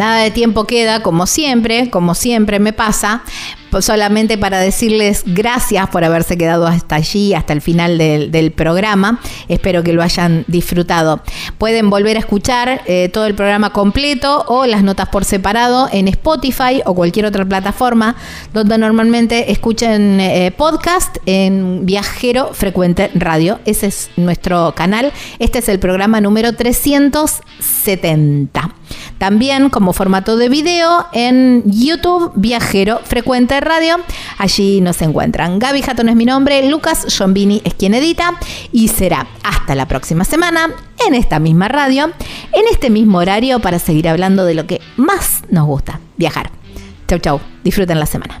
[0.00, 3.22] Nada de tiempo queda, como siempre, como siempre me pasa,
[3.70, 9.20] pues solamente para decirles gracias por haberse quedado hasta allí, hasta el final del, programa.
[9.48, 11.20] Espero que lo hayan disfrutado.
[11.58, 16.08] Pueden volver a escuchar eh, todo el programa completo o las notas por separado en
[16.08, 18.16] Spotify o cualquier otra plataforma
[18.54, 23.60] donde normalmente escuchen eh, podcast en Viajero Frecuente Radio.
[23.66, 25.12] Ese es nuestro canal.
[25.38, 28.79] Este es el programa número 370.
[29.20, 33.96] También como formato de video en YouTube Viajero Frecuente Radio.
[34.38, 35.58] Allí nos encuentran.
[35.58, 38.32] Gaby Jatón es mi nombre, Lucas Giombini es quien edita
[38.72, 40.70] y será hasta la próxima semana
[41.06, 42.10] en esta misma radio,
[42.52, 46.50] en este mismo horario para seguir hablando de lo que más nos gusta, viajar.
[47.06, 48.40] Chau chau, disfruten la semana.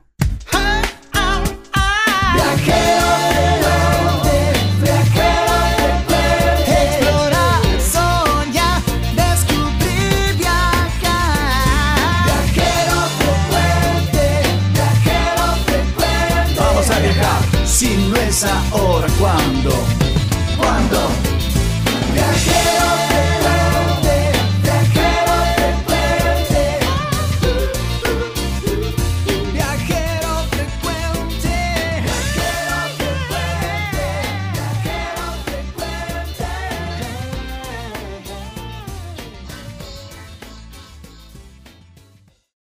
[18.43, 19.07] Ahora,